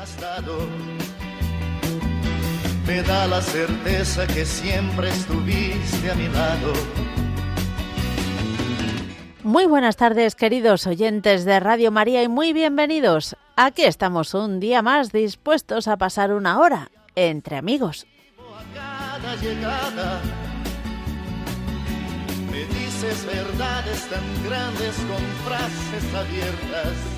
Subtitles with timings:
[0.00, 0.58] has dado
[2.86, 6.72] me da la certeza que siempre estuviste a mi lado.
[9.42, 13.36] Muy buenas tardes, queridos oyentes de Radio María, y muy bienvenidos.
[13.56, 18.06] Aquí estamos un día más dispuestos a pasar una hora entre amigos.
[18.38, 20.20] A cada llegada
[22.50, 27.17] me dices verdades tan grandes con frases abiertas.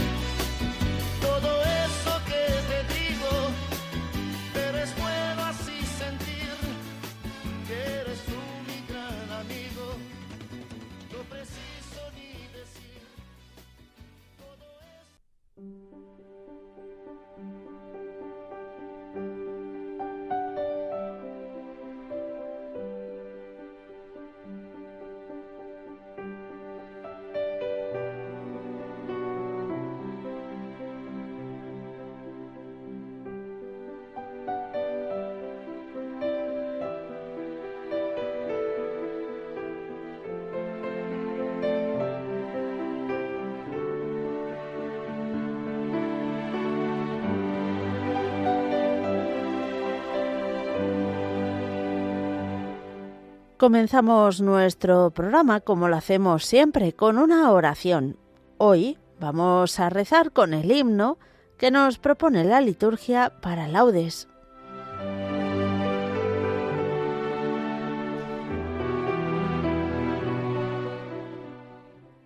[53.61, 58.17] Comenzamos nuestro programa como lo hacemos siempre, con una oración.
[58.57, 61.19] Hoy vamos a rezar con el himno
[61.59, 64.27] que nos propone la liturgia para laudes.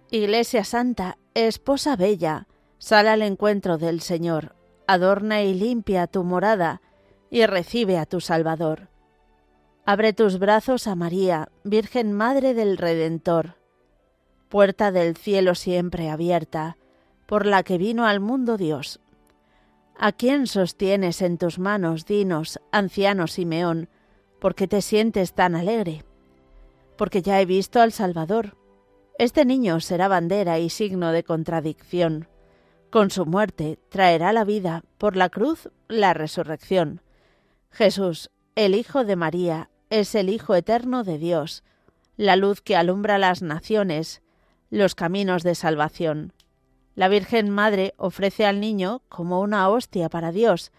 [0.10, 2.48] Iglesia Santa, esposa bella,
[2.78, 4.56] sal al encuentro del Señor,
[4.88, 6.82] adorna y limpia tu morada,
[7.30, 8.95] y recibe a tu Salvador.
[9.88, 13.54] Abre tus brazos a María, Virgen Madre del Redentor,
[14.50, 16.76] puerta del cielo siempre abierta,
[17.28, 19.00] por la que vino al mundo Dios.
[19.96, 23.88] ¿A quién sostienes en tus manos, dinos, anciano Simeón,
[24.40, 26.04] porque te sientes tan alegre?
[26.98, 28.58] Porque ya he visto al Salvador.
[29.20, 32.28] Este niño será bandera y signo de contradicción.
[32.90, 37.02] Con su muerte traerá la vida, por la cruz la resurrección.
[37.70, 39.70] Jesús, el Hijo de María,
[40.00, 41.64] es el Hijo eterno de Dios,
[42.18, 44.22] la luz que alumbra las naciones,
[44.70, 46.34] los caminos de salvación.
[46.96, 50.72] La Virgen Madre ofrece al niño como una hostia para Dios.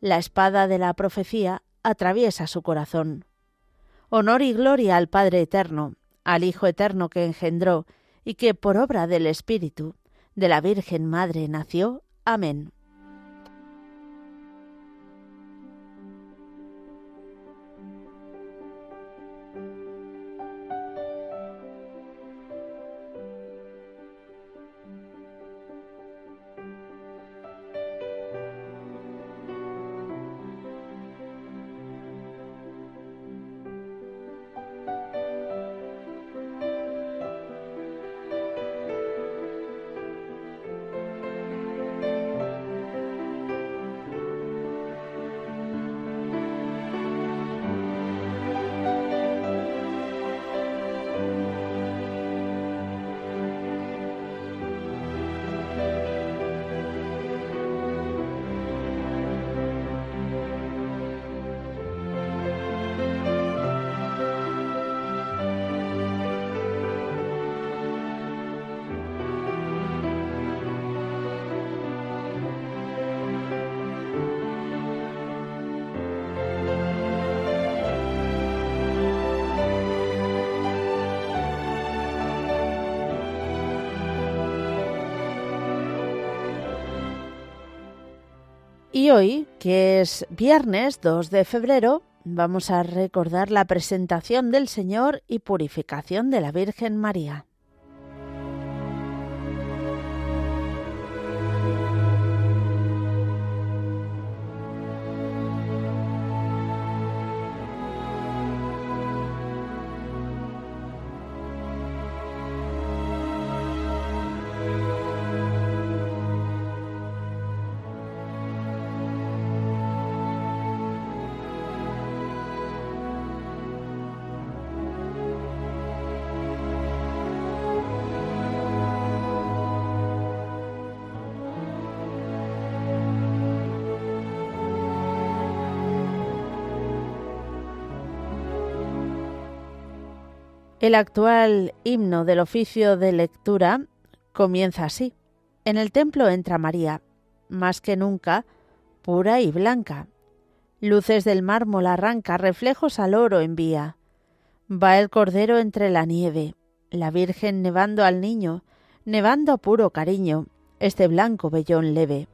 [0.00, 3.24] La espada de la profecía atraviesa su corazón.
[4.08, 5.94] Honor y gloria al Padre eterno,
[6.24, 7.86] al Hijo eterno que engendró
[8.24, 9.94] y que por obra del Espíritu
[10.34, 12.02] de la Virgen Madre nació.
[12.24, 12.72] Amén.
[89.12, 95.40] Hoy, que es viernes 2 de febrero, vamos a recordar la presentación del Señor y
[95.40, 97.46] purificación de la Virgen María.
[140.80, 143.82] El actual himno del oficio de lectura
[144.32, 145.12] comienza así.
[145.66, 147.02] En el templo entra María,
[147.50, 148.46] más que nunca,
[149.02, 150.06] pura y blanca.
[150.80, 153.98] Luces del mármol arranca, reflejos al oro envía.
[154.70, 156.54] Va el cordero entre la nieve,
[156.90, 158.64] la Virgen nevando al niño,
[159.04, 160.46] nevando a puro cariño,
[160.78, 162.26] este blanco vellón leve.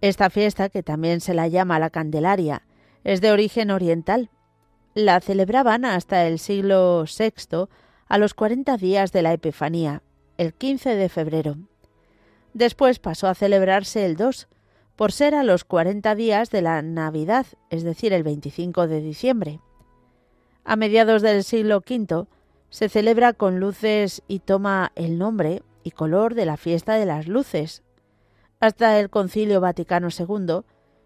[0.00, 2.66] Esta fiesta, que también se la llama la Candelaria,
[3.04, 4.30] es de origen oriental.
[4.94, 7.68] La celebraban hasta el siglo VI
[8.08, 10.02] a los cuarenta días de la Epifanía,
[10.36, 11.56] el 15 de febrero.
[12.54, 14.48] Después pasó a celebrarse el 2,
[14.96, 19.60] por ser a los cuarenta días de la Navidad, es decir, el 25 de diciembre.
[20.64, 22.26] A mediados del siglo V
[22.68, 27.28] se celebra con luces y toma el nombre y color de la fiesta de las
[27.28, 27.84] luces.
[28.58, 30.62] Hasta el Concilio Vaticano II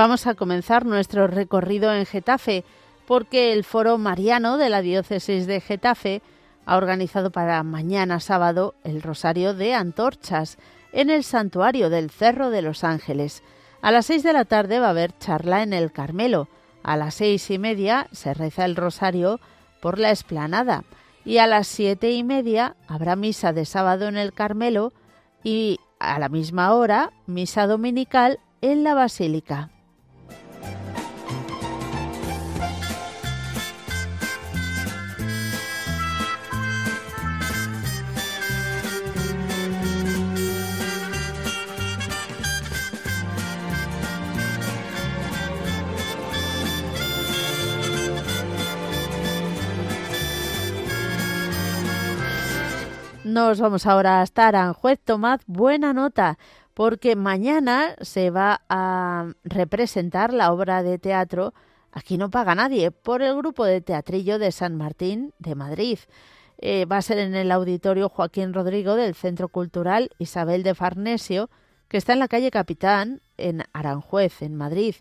[0.00, 2.64] Vamos a comenzar nuestro recorrido en Getafe
[3.06, 6.22] porque el Foro Mariano de la Diócesis de Getafe
[6.64, 10.56] ha organizado para mañana sábado el Rosario de Antorchas
[10.94, 13.42] en el Santuario del Cerro de los Ángeles.
[13.82, 16.48] A las seis de la tarde va a haber charla en el Carmelo.
[16.82, 19.38] A las seis y media se reza el Rosario
[19.82, 20.82] por la esplanada.
[21.26, 24.94] Y a las siete y media habrá misa de sábado en el Carmelo
[25.44, 29.68] y a la misma hora misa dominical en la Basílica.
[53.40, 55.00] Nos vamos ahora hasta Aranjuez.
[55.02, 56.38] Tomad buena nota,
[56.74, 61.54] porque mañana se va a representar la obra de teatro
[61.90, 65.98] Aquí no paga nadie por el grupo de teatrillo de San Martín de Madrid.
[66.58, 71.48] Eh, va a ser en el auditorio Joaquín Rodrigo del Centro Cultural Isabel de Farnesio,
[71.88, 74.96] que está en la calle Capitán, en Aranjuez, en Madrid.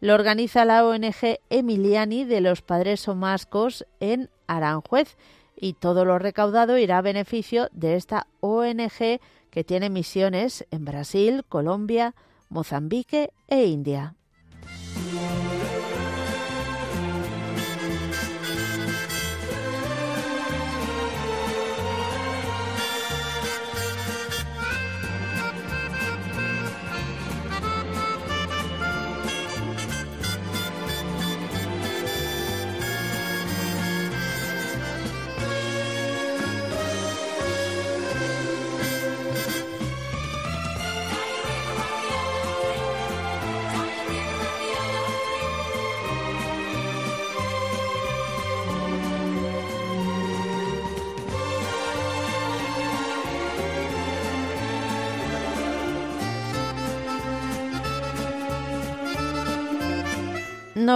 [0.00, 5.18] Lo organiza la ONG Emiliani de los Padres Somascos en Aranjuez
[5.62, 11.44] y todo lo recaudado irá a beneficio de esta ONG que tiene misiones en Brasil,
[11.48, 12.16] Colombia,
[12.48, 14.16] Mozambique e India.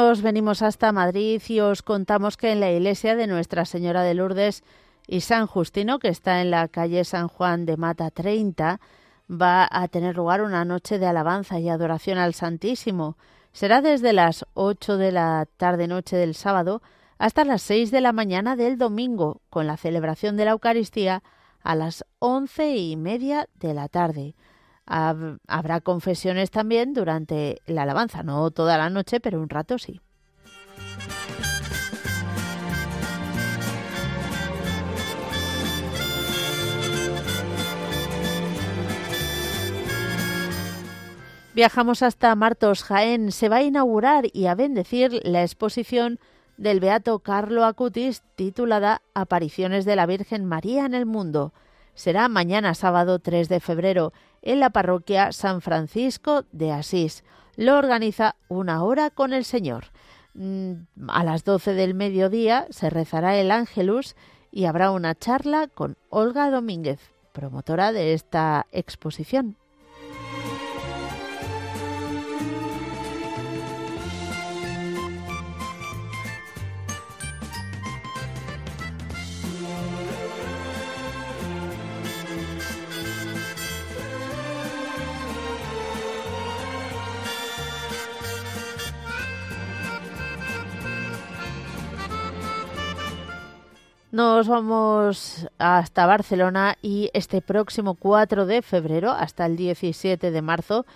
[0.07, 4.63] Venimos hasta Madrid y os contamos que en la iglesia de Nuestra Señora de Lourdes
[5.09, 8.81] y San Justino, que está en la calle San Juan de Mata 30,
[9.29, 13.17] va a tener lugar una noche de alabanza y adoración al Santísimo.
[13.53, 16.83] Será desde las 8 de la tarde-noche del sábado
[17.19, 21.25] hasta las 6 de la mañana del domingo, con la celebración de la Eucaristía
[21.65, 24.37] a las once y media de la tarde.
[24.87, 30.01] Habrá confesiones también durante la alabanza, no toda la noche, pero un rato sí.
[41.57, 43.33] Viajamos hasta Martos, Jaén.
[43.33, 46.21] Se va a inaugurar y a bendecir la exposición
[46.59, 51.55] del Beato Carlo Acutis titulada Apariciones de la Virgen María en el Mundo.
[51.95, 54.13] Será mañana sábado 3 de febrero
[54.47, 57.25] en la parroquia San Francisco de Asís.
[57.57, 59.87] Lo organiza una hora con el Señor.
[60.35, 60.73] Mm,
[61.09, 64.15] a las 12 del mediodía se rezará el Ángelus
[64.53, 67.01] y habrá una charla con Olga Domínguez,
[67.33, 69.57] promotora de esta exposición.
[94.17, 100.87] Nos vamos hasta Barcelona y este próximo 4 de febrero hasta el 17 de marzo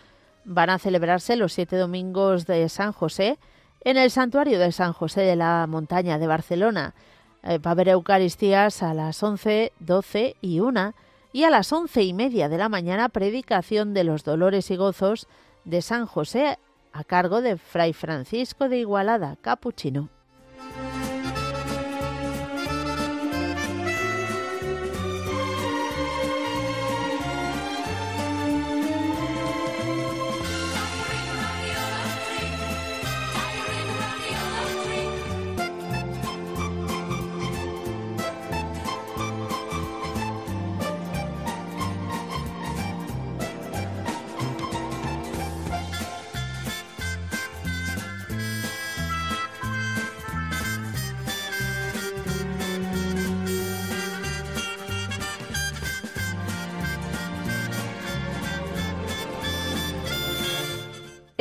[0.46, 3.38] van a celebrarse los siete domingos de San José
[3.84, 6.94] en el santuario de San José de la Montaña de Barcelona.
[7.42, 10.94] Eh, va a haber Eucaristías a las 11, 12 y 1
[11.34, 15.28] y a las once y media de la mañana predicación de los dolores y gozos
[15.66, 16.58] de San José
[16.94, 20.08] a cargo de Fray Francisco de Igualada, capuchino.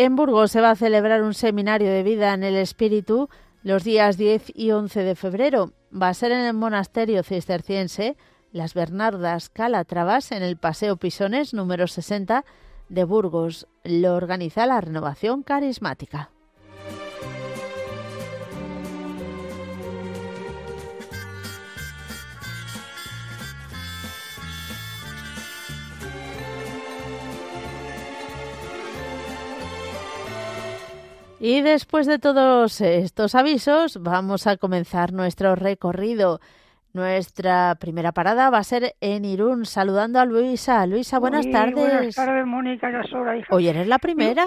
[0.01, 3.27] En Burgos se va a celebrar un seminario de vida en el espíritu
[3.63, 5.73] los días 10 y 11 de febrero.
[5.91, 8.15] Va a ser en el monasterio cisterciense
[8.53, 12.45] Las Bernardas Calatravas en el Paseo Pisones número 60
[12.87, 13.67] de Burgos.
[13.83, 16.29] Lo organiza la Renovación Carismática.
[31.41, 36.41] Y después de todos estos avisos, vamos a comenzar nuestro recorrido.
[36.91, 40.85] Nuestra primera parada va a ser en Irún, saludando a Luisa.
[40.85, 41.75] Luisa, buenas tardes.
[41.75, 43.55] Buenas tardes, Mónica, ya sola, hija.
[43.55, 44.45] Hoy eres la primera.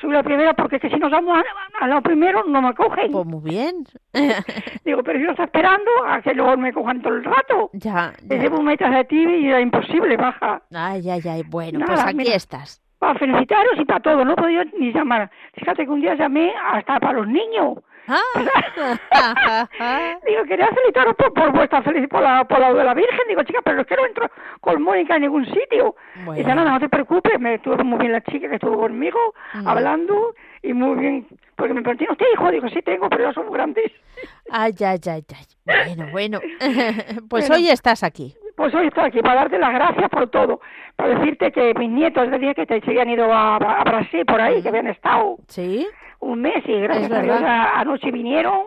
[0.00, 1.38] Soy la primera porque que si nos vamos
[1.80, 3.12] a, lo primero no me cogen.
[3.12, 3.84] Pues muy bien.
[4.84, 7.70] Digo, pero yo estoy esperando a que luego me cojan todo el rato.
[7.74, 8.14] Ya.
[8.20, 8.36] ya.
[8.36, 10.60] Desde un metro de ti y era imposible, baja.
[10.74, 11.42] Ay, ay, ay.
[11.46, 15.28] Bueno, pues aquí estás para felicitaros y para todo, no he podido ni llamar.
[15.54, 18.18] Fíjate que un día llamé hasta para los niños, Ah.
[20.26, 23.20] Digo, quería felicitaros por, por vuestra felicidad, por la, por la de la Virgen.
[23.28, 24.28] Digo, chica, pero es que no entro
[24.60, 25.94] con Mónica en ningún sitio.
[26.24, 26.32] Bueno.
[26.34, 29.18] Dice, nada, no te preocupes, me estuvo muy bien la chica que estuvo conmigo,
[29.54, 29.68] Mm.
[29.68, 32.50] hablando, y muy bien, porque me preguntó, ¿usted hijo?
[32.50, 33.90] Digo, sí tengo, pero ya son grandes.
[34.50, 35.46] Ay, ay, ay, ay.
[35.64, 36.40] Bueno, bueno.
[37.30, 37.54] Pues Bueno.
[37.64, 38.34] hoy estás aquí.
[38.62, 40.60] Pues hoy estoy aquí para darte las gracias por todo,
[40.94, 44.24] para decirte que mis nietos de día que te, se habían ido a, a Brasil
[44.24, 45.84] por ahí, que habían estado ¿Sí?
[46.20, 48.60] un mes y gracias a Dios a- anoche vinieron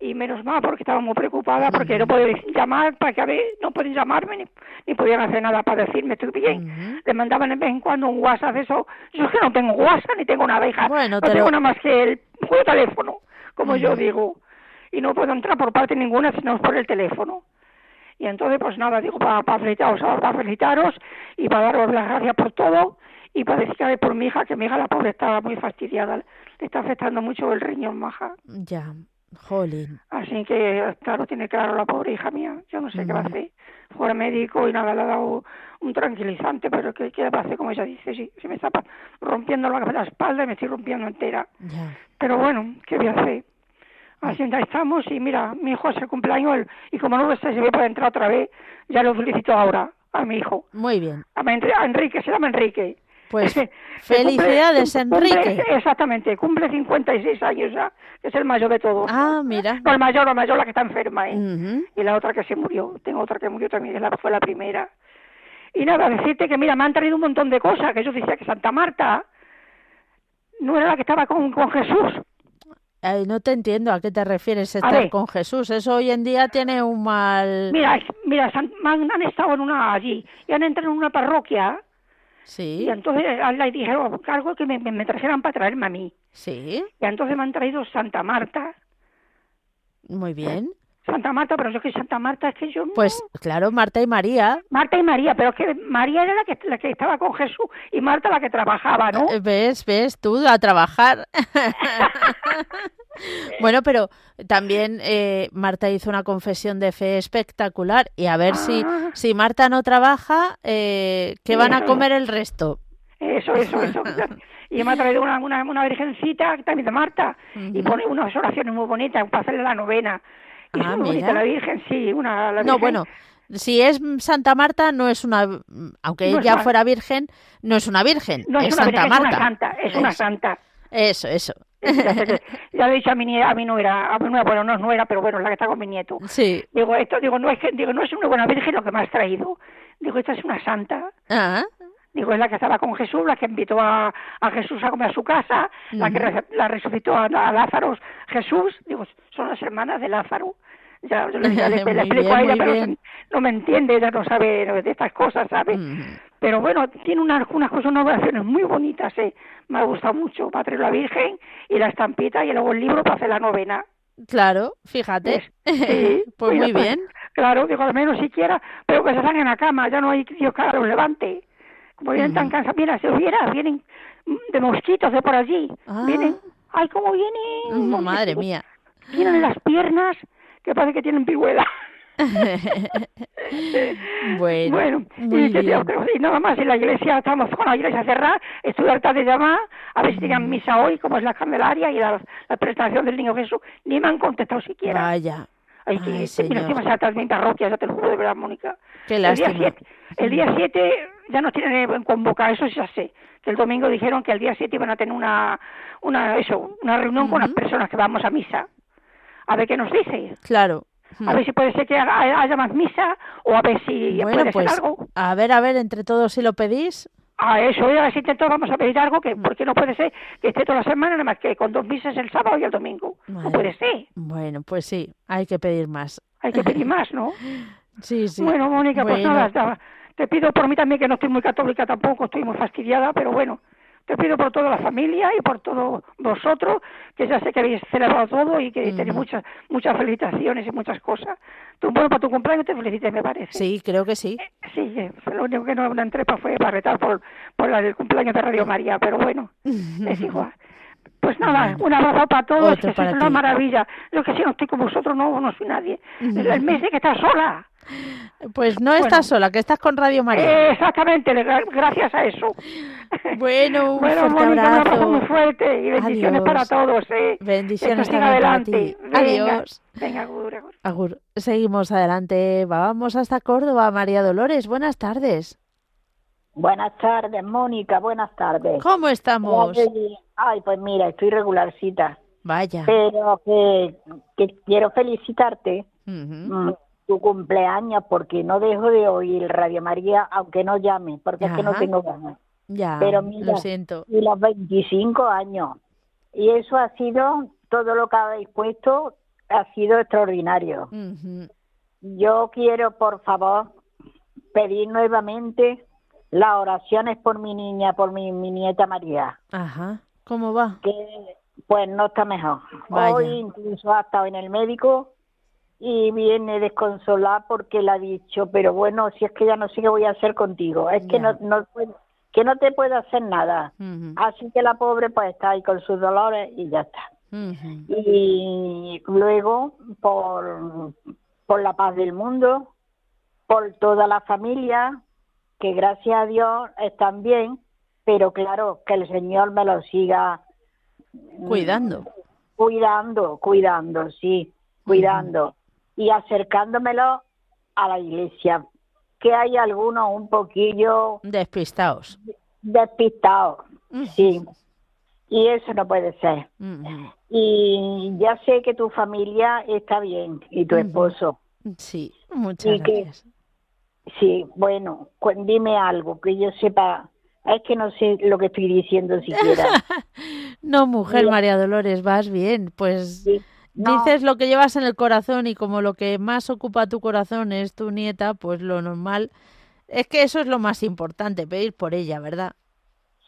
[0.00, 3.42] y menos mal porque estaba muy preocupada porque no podían llamar para que a ver,
[3.60, 4.44] no pueden llamarme ni,
[4.86, 6.70] ni podían hacer nada para decirme estoy bien.
[6.70, 7.00] Ujú.
[7.04, 8.86] Le mandaban de vez en cuando un WhatsApp eso.
[9.12, 10.88] Yo es que no tengo WhatsApp ni tengo hija.
[10.88, 13.18] Bueno, no te tengo lo- nada más que el puro teléfono,
[13.54, 14.36] como yo digo.
[14.92, 17.42] Y no puedo entrar por parte ninguna sino por el teléfono.
[18.18, 20.94] Y entonces, pues nada, digo, para, para, felicitaros, para felicitaros
[21.36, 22.98] y para daros las gracias por todo
[23.34, 26.16] y para decir que por mi hija, que mi hija la pobre está muy fastidiada,
[26.16, 26.24] le
[26.60, 28.32] está afectando mucho el riñón, maja.
[28.44, 28.94] Ya.
[29.36, 30.00] Jolín.
[30.08, 32.56] Así que, claro, tiene claro la pobre hija mía.
[32.70, 33.50] Yo no sé qué va a hacer.
[33.96, 35.44] Fue al médico y nada, le ha dado
[35.80, 37.58] un tranquilizante, pero ¿qué, qué va a hacer?
[37.58, 38.84] Como ella dice, sí, se me está pa-
[39.20, 41.46] rompiendo la, la espalda y me estoy rompiendo entera.
[41.60, 41.94] Ya.
[42.18, 43.44] Pero bueno, ¿qué voy a hacer?
[44.22, 47.68] Así ya estamos y mira, mi hijo el cumpleaños y como no sé si voy
[47.68, 48.50] a poder entrar otra vez,
[48.88, 50.64] ya lo felicito ahora a mi hijo.
[50.72, 51.24] Muy bien.
[51.34, 52.96] A, Enrique, se llama Enrique.
[53.28, 53.52] Pues
[54.02, 55.64] felicidades, cumple- cumple- Enrique.
[55.76, 59.10] exactamente, cumple 56 años ya, es el mayor de todos.
[59.12, 59.80] Ah, mira.
[59.84, 61.82] No, el mayor, la mayor, la que está enferma, ¿eh?
[61.96, 62.94] Y la otra que se murió.
[63.02, 64.88] Tengo otra que murió también, que la- fue la primera.
[65.74, 68.36] Y nada, decirte que, mira, me han traído un montón de cosas, que yo decía
[68.36, 69.24] que Santa Marta
[70.60, 72.14] no era la que estaba con, con Jesús.
[73.08, 75.10] Ay, no te entiendo a qué te refieres estar ver.
[75.10, 75.70] con Jesús.
[75.70, 77.70] Eso hoy en día tiene un mal...
[77.72, 81.80] Mira, mira, han, han estado en una allí y han entrado en una parroquia
[82.44, 83.24] Sí, y entonces
[83.56, 86.12] le dijeron cargo que me, me, me trajeran para traerme a mí.
[86.32, 88.74] sí, Y entonces me han traído Santa Marta.
[90.08, 90.70] muy bien.
[91.06, 92.92] Santa Marta, pero yo que Santa Marta es que yo no...
[92.94, 94.58] Pues claro, Marta y María.
[94.70, 97.66] Marta y María, pero es que María era la que, la que estaba con Jesús
[97.92, 99.30] y Marta la que trabajaba, ¿no?
[99.30, 101.28] Eh, ¿Ves, ves, tú a trabajar?
[103.60, 104.08] bueno, pero
[104.48, 109.10] también eh, Marta hizo una confesión de fe espectacular y a ver si, Ah.
[109.14, 112.78] si Marta no trabaja, eh, ¿qué van a comer el resto?
[113.20, 114.02] Eso, eso, eso.
[114.68, 118.74] Y me ha traído una, una, una virgencita también de Marta y pone unas oraciones
[118.74, 120.20] muy bonitas para hacerle la novena.
[120.74, 121.32] Y Ah, es muy bonita mira.
[121.34, 122.80] la Virgen, sí, una la No, Virgen.
[122.80, 123.04] bueno,
[123.50, 125.46] si es Santa Marta, no es una,
[126.02, 127.26] aunque No ella fuera virgen,
[127.62, 129.28] no es una virgen, no es, es una Santa virgen, Marta.
[129.28, 130.58] es una santa, es una Eso, santa.
[130.90, 131.52] Eso, eso.
[132.72, 134.80] Ya, le he dicho a mi a mi nuera, a mi nuera, bueno, no es
[134.80, 136.18] nuera, pero bueno, es la que está con mi nieto.
[136.26, 136.64] Sí.
[136.72, 139.10] Digo, esto, digo, no es digo, no es una buena virgen lo que me has
[139.10, 139.58] traído.
[140.00, 141.10] Digo, esta es una santa.
[141.28, 141.62] Ah,
[142.16, 145.10] Digo, es la que estaba con Jesús, la que invitó a, a Jesús a comer
[145.10, 147.96] a su casa, la que re- la resucitó a, a Lázaro
[148.28, 148.74] Jesús.
[148.86, 150.54] Digo, son las hermanas de Lázaro.
[151.02, 152.72] Ya, yo le, ya le- le Muy explico bien, a ella, pero
[153.34, 155.76] no me entiende, ella no sabe de estas cosas, ¿sabe?
[156.40, 159.34] Pero bueno, tiene unas, unas cosas, unas oraciones muy bonitas, ¿eh?
[159.68, 160.50] Me ha gustado mucho.
[160.50, 163.38] Va a traer la Virgen y la estampita y luego el libro para hacer la
[163.40, 163.84] novena.
[164.26, 165.50] claro, fíjate.
[165.66, 167.00] Sí, pues muy bien.
[167.34, 170.24] Claro, digo, al menos siquiera, pero que se salgan en la cama, ya no hay
[170.24, 171.42] Dios que los levante.
[171.96, 173.82] Como vienen tan cansados, mira, si hubiera, vienen
[174.26, 175.68] mm, de mosquitos de por allí.
[175.86, 176.04] Ah.
[176.06, 176.36] Vienen,
[176.72, 177.88] ay, cómo vienen.
[177.90, 178.44] Mm, Madre mosquitos.
[178.44, 178.64] mía.
[179.10, 180.16] Tienen en las piernas
[180.62, 181.66] que parece que tienen piruela.
[184.38, 185.82] bueno, Bueno, y, que-
[186.14, 189.58] y nada más, en la iglesia, estamos con la iglesia cerrada, estoy harta de llamar,
[189.94, 190.20] a ver si Mm.
[190.20, 194.00] tienen misa hoy, como es la Candelaria y la, la presentación del Niño Jesús, ni
[194.00, 195.00] me han contestado siquiera.
[195.02, 195.46] Vaya,
[195.86, 196.56] Ay, que, Ay, mira, señor.
[196.58, 196.82] encima
[197.28, 198.76] parroquia, ya te lo juro de verdad, Mónica.
[199.06, 199.52] qué El día.
[199.56, 203.12] 7, el día 7 ya nos tienen en convocar, eso ya sé.
[203.42, 205.58] Que el domingo dijeron que el día 7 iban a tener una,
[206.02, 208.66] una, eso, una reunión con las personas que vamos a misa.
[209.46, 210.34] A ver qué nos dice.
[210.42, 210.86] Claro.
[211.24, 214.52] A ver si puede ser que haya más misa o a ver si bueno, puede
[214.52, 215.06] pues ser algo.
[215.14, 217.08] a ver, a ver, entre todos si lo pedís.
[217.38, 220.12] A eso, a ver si intento, vamos a pedir algo, que porque no puede ser
[220.40, 222.70] que esté toda la semana, nada más que con dos misas el sábado y el
[222.70, 223.16] domingo.
[223.28, 224.06] No puede ser.
[224.14, 226.20] Bueno, pues sí, hay que pedir más.
[226.40, 227.32] Hay que pedir más, ¿no?
[228.02, 228.42] Sí, sí.
[228.42, 229.78] Bueno, Mónica, pues nada,
[230.16, 233.32] te pido por mí también que no estoy muy católica tampoco, estoy muy fastidiada, pero
[233.32, 233.60] bueno,
[234.06, 236.80] te pido por toda la familia y por todos vosotros,
[237.16, 239.18] que ya sé que habéis celebrado todo y que tenéis Ujú.
[239.18, 241.38] muchas muchas felicitaciones y muchas cosas.
[241.78, 243.52] Tú, bueno, para tu cumpleaños te felicité, me parece.
[243.52, 244.36] Sí, creo que sí.
[244.74, 247.20] Sí, eh, lo único que no, no entré fue para retar por,
[247.56, 250.52] por la del cumpleaños de Radio María, pero bueno, es igual.
[251.20, 253.32] Pues nada, un abrazo para todos, Otro que para sois una ti.
[253.32, 253.86] maravilla.
[254.12, 255.98] Yo que si no estoy con vosotros, no, no soy nadie.
[256.20, 257.66] El mes de que estás sola.
[258.54, 260.68] Pues no estás sola, que estás con Radio María.
[260.68, 261.32] Eh, exactamente,
[261.72, 262.48] gracias a eso.
[263.38, 264.80] Bueno, un bueno, fuerte Mónica, abrazo.
[264.80, 266.44] un abrazo muy fuerte y bendiciones Adiós.
[266.44, 267.04] para todos.
[267.10, 267.36] ¿eh?
[267.40, 268.70] Bendiciones siga también para adelante.
[268.70, 268.96] ti.
[269.02, 269.82] Venga, Adiós.
[269.94, 270.74] Venga, agur, agur.
[270.82, 271.20] Agur.
[271.36, 272.64] Seguimos adelante.
[272.66, 273.90] Vamos hasta Córdoba.
[273.90, 275.58] María Dolores, buenas tardes.
[276.54, 278.82] Buenas tardes, Mónica, buenas tardes.
[278.82, 279.76] ¿Cómo estamos?
[280.36, 282.82] Ay, pues mira, estoy regularcita, Vaya.
[282.86, 283.94] pero que,
[284.38, 286.70] que quiero felicitarte mm,
[287.06, 291.62] tu cumpleaños porque no dejo de oír Radio María, aunque no llame, porque es que
[291.62, 292.38] no tengo ganas.
[292.68, 294.04] Ya, Pero mira, lo siento.
[294.08, 295.76] Y los 25 años.
[296.32, 299.14] Y eso ha sido, todo lo que habéis puesto
[299.48, 300.88] ha sido extraordinario.
[302.00, 303.72] Yo quiero, por favor,
[304.52, 305.86] pedir nuevamente
[306.30, 310.00] las oraciones por mi niña, por mi, mi nieta María, Ajá.
[310.24, 310.80] ¿Cómo va?
[310.82, 310.92] que
[311.68, 312.60] pues no está mejor.
[312.88, 313.14] Vaya.
[313.14, 315.12] Hoy incluso ha estado en el médico
[315.78, 319.82] y viene desconsolada porque le ha dicho, pero bueno, si es que ya no sé
[319.82, 321.96] qué voy a hacer contigo, es que no, no puedo-
[322.32, 323.72] que no te puedo hacer nada.
[324.16, 327.00] Así que la pobre pues está ahí con sus dolores y ya está.
[327.88, 330.92] Y luego por,
[331.46, 332.68] por la paz del mundo,
[333.46, 335.00] por toda la familia,
[335.58, 337.58] que gracias a Dios están bien,
[338.04, 340.42] pero claro, que el Señor me lo siga
[341.12, 342.04] mm, Cuidando.
[342.54, 344.52] cuidando, cuidando, sí,
[344.84, 345.55] cuidando
[345.96, 347.22] y acercándomelo
[347.74, 348.64] a la iglesia,
[349.20, 352.18] que hay algunos un poquillo Despistaos.
[352.62, 353.58] despistados,
[354.14, 354.42] sí,
[355.28, 356.48] y eso no puede ser.
[356.60, 357.12] Ujú.
[357.30, 360.86] Y ya sé que tu familia está bien y tu Ujú.
[360.86, 361.38] esposo.
[361.78, 363.24] Sí, muchas gracias.
[364.20, 365.08] Sí, bueno,
[365.44, 367.10] dime algo que yo sepa.
[367.44, 369.64] Es que no sé lo que estoy diciendo siquiera.
[370.62, 371.26] No, mujer.
[371.28, 372.72] María Dolores, vas bien.
[372.74, 373.40] Pues Sí.
[373.76, 377.00] No, dices lo que llevas en el corazón y como lo que más ocupa tu
[377.00, 379.30] corazón es tu nieta, pues lo normal
[379.88, 382.52] es que eso es lo más importante, pedir por ella, ¿verdad?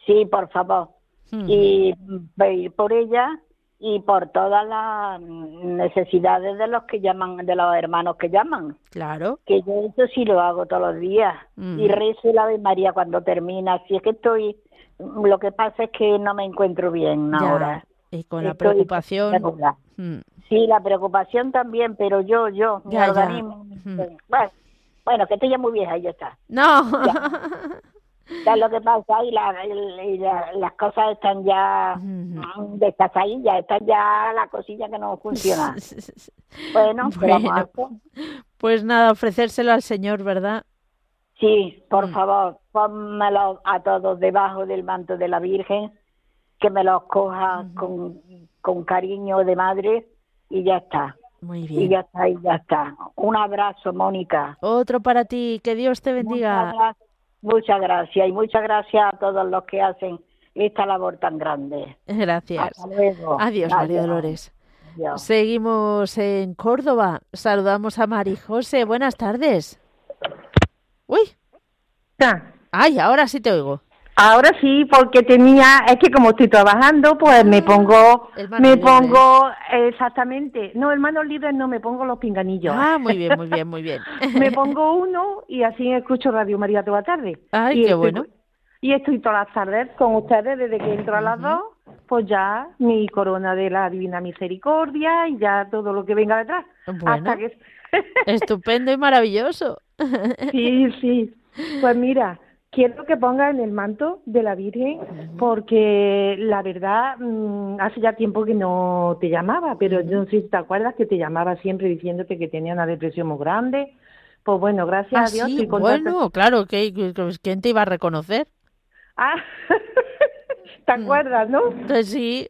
[0.05, 0.89] Sí, por favor.
[1.31, 1.45] Ujú.
[1.47, 1.93] Y
[2.35, 3.39] pedir por ella
[3.79, 8.75] y por todas las necesidades de los que llaman, de los hermanos que llaman.
[8.89, 9.39] Claro.
[9.45, 11.35] Que yo eso sí lo hago todos los días.
[11.55, 11.79] Ujú.
[11.79, 13.81] Y rezo el Ave María cuando termina.
[13.87, 14.57] Si es que estoy,
[14.97, 17.37] lo que pasa es que no me encuentro bien Ya.
[17.49, 17.85] ahora.
[18.11, 19.31] Y con la preocupación.
[19.31, 19.75] regular.
[20.01, 23.11] Mm, Sí, la preocupación también, pero yo, yo, mi Ya, ya.
[23.11, 23.65] organismo.
[24.27, 24.51] Bueno,
[25.05, 26.37] bueno, que estoy ya muy vieja y ya está.
[26.47, 26.89] No.
[28.43, 29.23] ¿Sabes lo que pasa?
[29.23, 29.65] Y, la-
[30.05, 35.75] y la- las cosas están ya mm, descasadillas, están ya la cosilla que no funciona.
[36.73, 37.09] Bueno.
[38.57, 40.63] Pues nada, ofrecérselo al Señor, ¿verdad?
[41.39, 42.13] Sí, por Mm.
[42.13, 45.91] favor, pónmelo a todos debajo del manto de la Virgen,
[46.59, 48.19] que me los coja con,
[48.61, 50.07] con cariño de madre
[50.49, 51.15] y ya está.
[51.41, 51.89] Muy Y bien.
[51.91, 52.95] ya está, y ya está.
[53.15, 54.57] Un abrazo, Mónica.
[54.61, 56.65] Otro para ti, que Dios te bendiga.
[56.65, 56.95] Muchas, gra-
[57.41, 60.19] muchas gracias y muchas gracias a todos los que hacen
[60.55, 61.95] esta labor tan grande.
[62.05, 62.61] Gracias.
[62.77, 63.37] Hasta luego.
[63.39, 64.51] Adiós, María Dolores.
[64.95, 65.21] Adiós.
[65.21, 67.21] Seguimos en Córdoba.
[67.31, 68.83] Saludamos a Mari José.
[68.83, 69.79] Buenas tardes.
[71.07, 71.21] Uy,
[72.71, 73.81] ay, ahora sí te oigo.
[74.21, 78.77] Ahora sí, porque tenía, es que como estoy trabajando, pues me pongo, el manos me
[78.77, 82.75] pongo, exactamente, no, el manos libres no, me pongo los pinganillos.
[82.77, 84.01] Ah, muy bien, muy bien, muy bien.
[84.37, 87.39] me pongo uno y así escucho Radio María toda la tarde.
[87.51, 88.25] Ay, y qué estoy- bueno.
[88.81, 91.61] Y estoy todas las tardes con ustedes desde que entro a las dos,
[92.07, 96.65] pues ya mi corona de la Divina Misericordia y ya todo lo que venga detrás.
[96.87, 97.11] Bueno.
[97.11, 97.57] Hasta que...
[98.25, 99.79] Estupendo y maravilloso.
[100.51, 101.33] Sí, sí.
[101.81, 102.39] Pues mira,
[102.71, 104.99] quiero que pongas en el manto de la Virgen
[105.37, 110.41] porque la verdad mm, hace ya tiempo que no te llamaba, pero yo no sé
[110.41, 113.93] si te acuerdas que te llamaba siempre diciéndote que tenía una depresión muy grande.
[114.43, 116.93] Pues bueno, gracias Ah, a Dios sí, bueno, claro, que
[117.41, 118.47] ¿quién te iba a reconocer?
[119.17, 119.35] Ah,
[120.85, 121.61] ¿te acuerdas, no?
[121.81, 122.49] Entonces sí,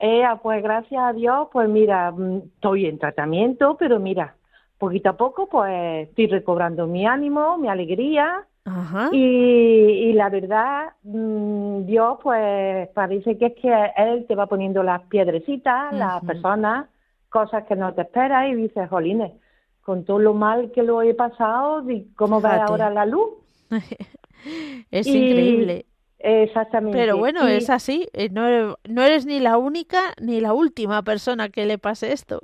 [0.00, 4.36] Eh, pues gracias a Dios, pues mira, mm, estoy en tratamiento, pero mira,
[4.78, 9.08] poquito a poco pues estoy recobrando mi ánimo, mi alegría ajá.
[9.12, 14.82] Y, y la verdad, mm, Dios, pues parece que es que Él te va poniendo
[14.82, 16.86] las piedrecitas, las personas,
[17.28, 19.32] cosas que no te esperas y dices, jolines,
[19.82, 21.84] con todo lo mal que lo he pasado,
[22.16, 23.30] ¿cómo va ahora la luz?
[24.90, 25.86] es Y- increíble.
[26.20, 26.98] Exactamente.
[26.98, 28.08] Pero bueno, Y- es así.
[28.12, 32.42] eh, No, no eres ni la única ni la última persona que le pase esto.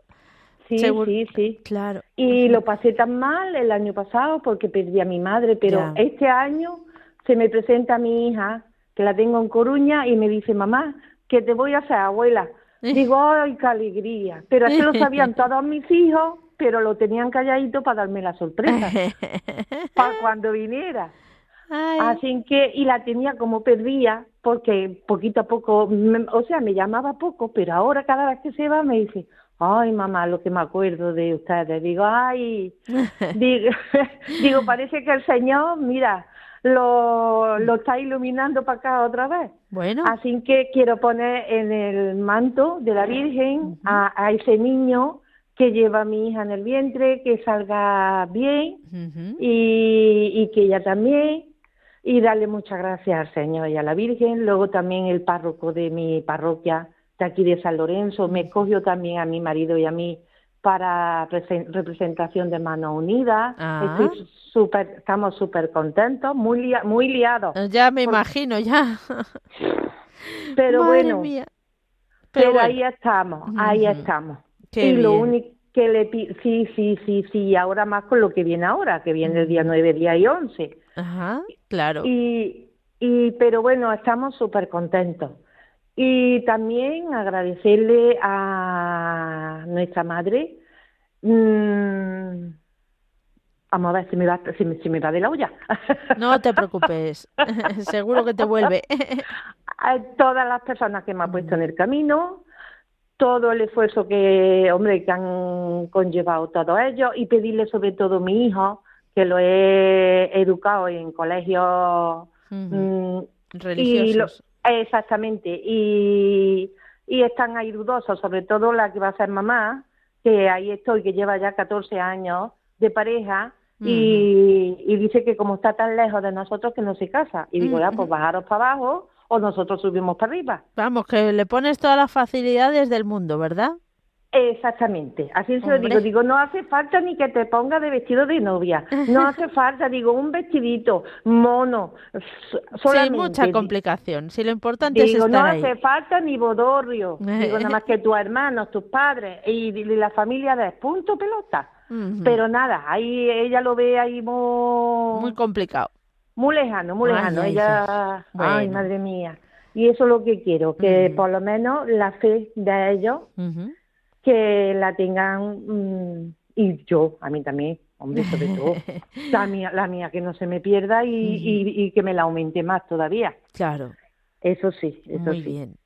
[0.68, 1.60] Sí, sí, sí.
[1.64, 2.00] Claro.
[2.16, 5.92] Y lo pasé tan mal el año pasado porque perdí a mi madre, pero Ya.
[5.96, 6.78] este año
[7.26, 10.94] se me presenta mi hija, que la tengo en Coruña, y me dice, mamá,
[11.28, 12.48] que te voy a hacer abuela.
[12.82, 14.44] Digo, ay, qué alegría.
[14.48, 18.90] Pero que lo sabían todos mis hijos pero lo tenían calladito para darme la sorpresa,
[19.94, 21.10] para cuando viniera.
[22.00, 25.88] Así que, y la tenía como perdida, porque poquito a poco,
[26.32, 29.26] o sea, me llamaba poco, pero ahora cada vez que se va me dice,
[29.58, 31.82] ay mamá, lo que me acuerdo de ustedes.
[31.82, 32.74] Digo, ay,
[33.36, 33.70] digo,
[34.42, 36.26] digo, parece que el Señor, mira,
[36.62, 39.50] lo, lo está iluminando para acá otra vez.
[39.70, 40.04] Bueno.
[40.06, 45.20] Así que quiero poner en el manto de la Virgen a, a, ese niño
[45.56, 48.78] que lleva a mi hija en el vientre, que salga bien
[49.38, 51.44] y, y que ella también
[52.02, 54.44] y darle muchas gracias al Señor y a la Virgen.
[54.44, 56.88] Luego también el párroco de mi parroquia
[57.18, 60.18] de aquí de San Lorenzo me escogió también a mi marido y a mí
[60.64, 63.54] para representación de Mano Unida.
[63.58, 64.10] Ah.
[64.50, 67.54] super, estamos súper contentos, muy, muy liados.
[67.70, 68.98] Ya me imagino, ya.
[70.56, 71.22] Pero bueno,
[72.30, 74.38] pero, ahí estamos, ahí estamos.
[74.72, 76.10] y lo único que le
[76.42, 79.64] sí, sí, sí, sí, ahora más con lo que viene ahora, que viene el día
[79.64, 80.78] 9, día y 11.
[80.96, 82.06] Ajá, claro.
[82.06, 85.32] Y, y pero bueno, estamos súper contentos.
[85.96, 90.56] Y también agradecerle a nuestra madre.
[91.22, 92.48] Mmm,
[93.70, 95.52] vamos a ver si me, va, si, me, si me va de la olla.
[96.18, 97.28] No te preocupes,
[97.90, 98.82] seguro que te vuelve.
[99.78, 102.44] A todas las personas que me han puesto en el camino,
[103.16, 108.20] todo el esfuerzo que, hombre, que han conllevado todos ellos y pedirle sobre todo a
[108.20, 108.82] mi hijo,
[109.14, 113.18] que lo he educado en colegios mm,
[113.52, 114.42] religiosos.
[114.64, 116.72] Exactamente, y,
[117.06, 119.84] y están ahí dudosos, sobre todo la que va a ser mamá,
[120.22, 125.56] que ahí estoy, que lleva ya 14 años de pareja, y, y, dice que como
[125.56, 127.48] está tan lejos de nosotros que no se casa.
[127.50, 130.62] Y digo, ya, pues bajaros para abajo o nosotros subimos para arriba.
[130.76, 133.72] Vamos, que le pones todas las facilidades del mundo, ¿verdad?
[134.36, 136.00] Exactamente, así se lo digo.
[136.00, 139.88] Digo, no hace falta ni que te ponga de vestido de novia, no hace falta,
[139.88, 141.94] digo, un vestidito mono,
[142.82, 143.16] solamente.
[143.16, 147.70] Sin mucha complicación, si lo importante es estar no hace falta ni bodorrio, digo, nada
[147.70, 151.70] más que tus hermanos, tus padres y, la familia de punto pelota.
[152.24, 155.20] Pero nada, ahí ella lo ve ahí muy...
[155.20, 155.90] Muy complicado.
[156.34, 157.44] Muy lejano, muy lejano.
[157.44, 159.38] ella, ay, madre mía.
[159.74, 163.20] Y eso es lo que quiero, que por lo menos la fe de ellos
[164.24, 168.74] que la tengan, mm, y yo, a mí también, hombre, sobre todo,
[169.32, 171.40] la mía, la mía que no se me pierda y,
[171.76, 173.36] y, que me la aumente más todavía.
[173.52, 173.92] Claro.
[174.40, 175.48] Eso sí, eso Muy sí.
[175.48, 175.76] bien.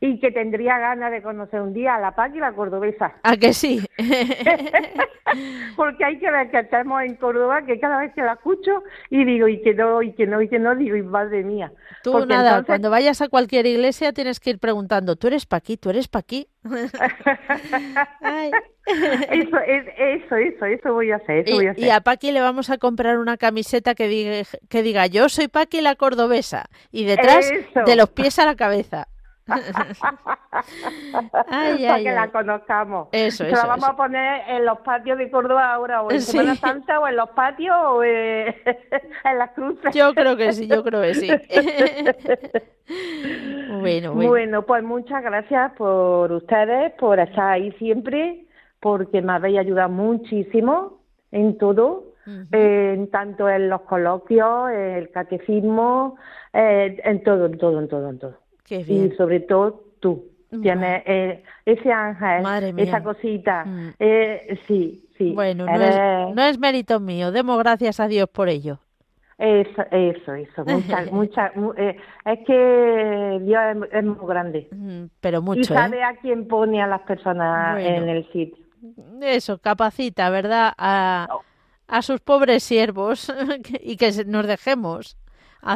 [0.00, 3.14] Y que tendría ganas de conocer un día a la Paz y la Cordobesa.
[3.22, 3.80] ¿A que sí?
[5.76, 9.24] Porque hay que ver que estamos en Córdoba, que cada vez que la escucho y
[9.24, 11.72] digo, y que no, y que no, y que no, digo, y madre mía.
[12.02, 15.76] Tú nada, cuando vayas a cualquier iglesia tienes que ir preguntando, ¿tú eres Paqui?
[15.76, 16.48] ¿Tú eres Paqui?
[18.90, 21.84] Eso, es, eso, eso, eso voy a hacer, eso y, voy a hacer.
[21.84, 25.46] Y a Paqui le vamos a comprar una camiseta que diga, que diga yo soy
[25.46, 27.52] Paqui la cordobesa y detrás
[27.86, 29.06] de los pies a la cabeza.
[31.88, 33.08] Para que la conozcamos.
[33.12, 36.54] Eso, Se la vamos a poner en los patios de Córdoba ahora, o en Semana
[36.54, 38.54] Santa, o en los patios, o en
[39.38, 39.94] las cruces.
[39.94, 41.28] Yo creo que sí, yo creo que sí.
[43.80, 44.28] bueno, bueno.
[44.30, 48.44] bueno, pues muchas gracias por ustedes, por estar ahí siempre,
[48.80, 51.00] porque me habéis ayudado muchísimo
[51.32, 52.04] en todo.
[52.52, 56.16] en tanto en los coloquios, en el catecismo,
[56.52, 58.36] eh, en todo, en todo, en todo, en todo.
[58.70, 60.24] Y sobre todo tú.
[60.62, 63.64] Tienes eh, ese ángel, esa cosita.
[63.64, 63.90] Mm.
[64.00, 65.32] Eh, sí, sí.
[65.32, 67.30] Bueno, no, es, no es mérito mío.
[67.30, 68.80] Demos gracias a Dios por ello.
[69.38, 70.64] Eso, eso, eso.
[70.64, 73.62] Mucha, mucha, eh, es que Dios
[73.92, 74.68] es, muy grande.
[74.72, 75.60] Mm, pero mucho.
[75.60, 78.64] Y sabe a quién pone a las personas en el sitio.
[79.22, 80.72] Eso, capacita, ¿verdad?
[80.76, 81.28] A,
[81.86, 83.32] a sus pobres siervos
[83.80, 85.16] y que nos dejemos.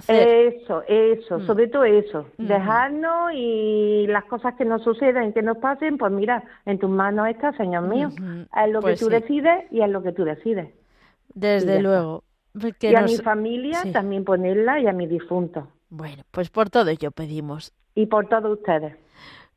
[0.08, 1.46] Eso, eso, mm.
[1.46, 6.42] sobre todo eso, dejarnos y las cosas que nos suceden, que nos pasen, pues mira,
[6.64, 10.02] en tus manos está, Señor mío, es lo que pues tú decides y es lo
[10.02, 10.70] que tú decides.
[11.34, 12.24] Desde luego.
[12.80, 15.68] y a mi familia también ponerla y a mi difunto.
[15.90, 17.72] Bueno, pues por todo ello pedimos.
[17.94, 18.96] Y por todos ustedes.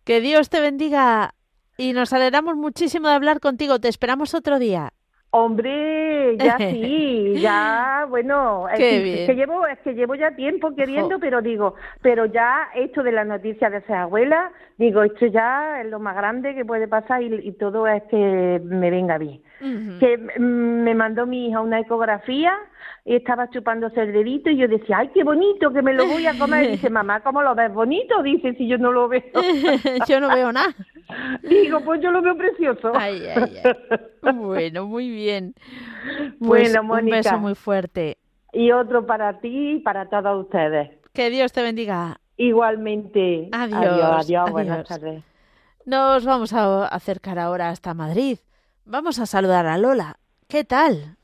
[0.03, 1.33] Que Dios te bendiga
[1.77, 3.79] y nos alegramos muchísimo de hablar contigo.
[3.79, 4.93] Te esperamos otro día.
[5.29, 11.41] Hombre, ya sí, ya, bueno, es que, llevo, es que llevo ya tiempo queriendo, pero
[11.41, 15.99] digo, pero ya esto de la noticia de ser abuela, digo, esto ya es lo
[15.99, 19.41] más grande que puede pasar y, todo es que me venga bien.
[19.99, 22.53] Que me mandó mi hija una ecografía
[23.15, 26.37] estaba chupándose el dedito y yo decía, ay, qué bonito, que me lo voy a
[26.37, 26.65] comer.
[26.65, 28.21] Y dice, mamá, ¿cómo lo ves bonito?
[28.21, 29.21] Dice, si yo no lo veo.
[30.07, 30.75] yo no veo nada.
[31.43, 32.91] Digo, pues yo lo veo precioso.
[32.95, 34.33] Ay, ay, ay.
[34.33, 35.53] Bueno, muy bien.
[36.39, 37.17] Pues bueno, un Mónica.
[37.17, 38.17] beso muy fuerte.
[38.51, 40.91] Y otro para ti y para todos ustedes.
[41.13, 42.19] Que Dios te bendiga.
[42.37, 43.49] Igualmente.
[43.51, 44.51] Adiós, Adiós, adiós.
[44.51, 45.23] buenas tardes.
[45.85, 48.39] Nos vamos a acercar ahora hasta Madrid.
[48.85, 50.17] Vamos a saludar a Lola.
[50.47, 51.16] ¿Qué tal?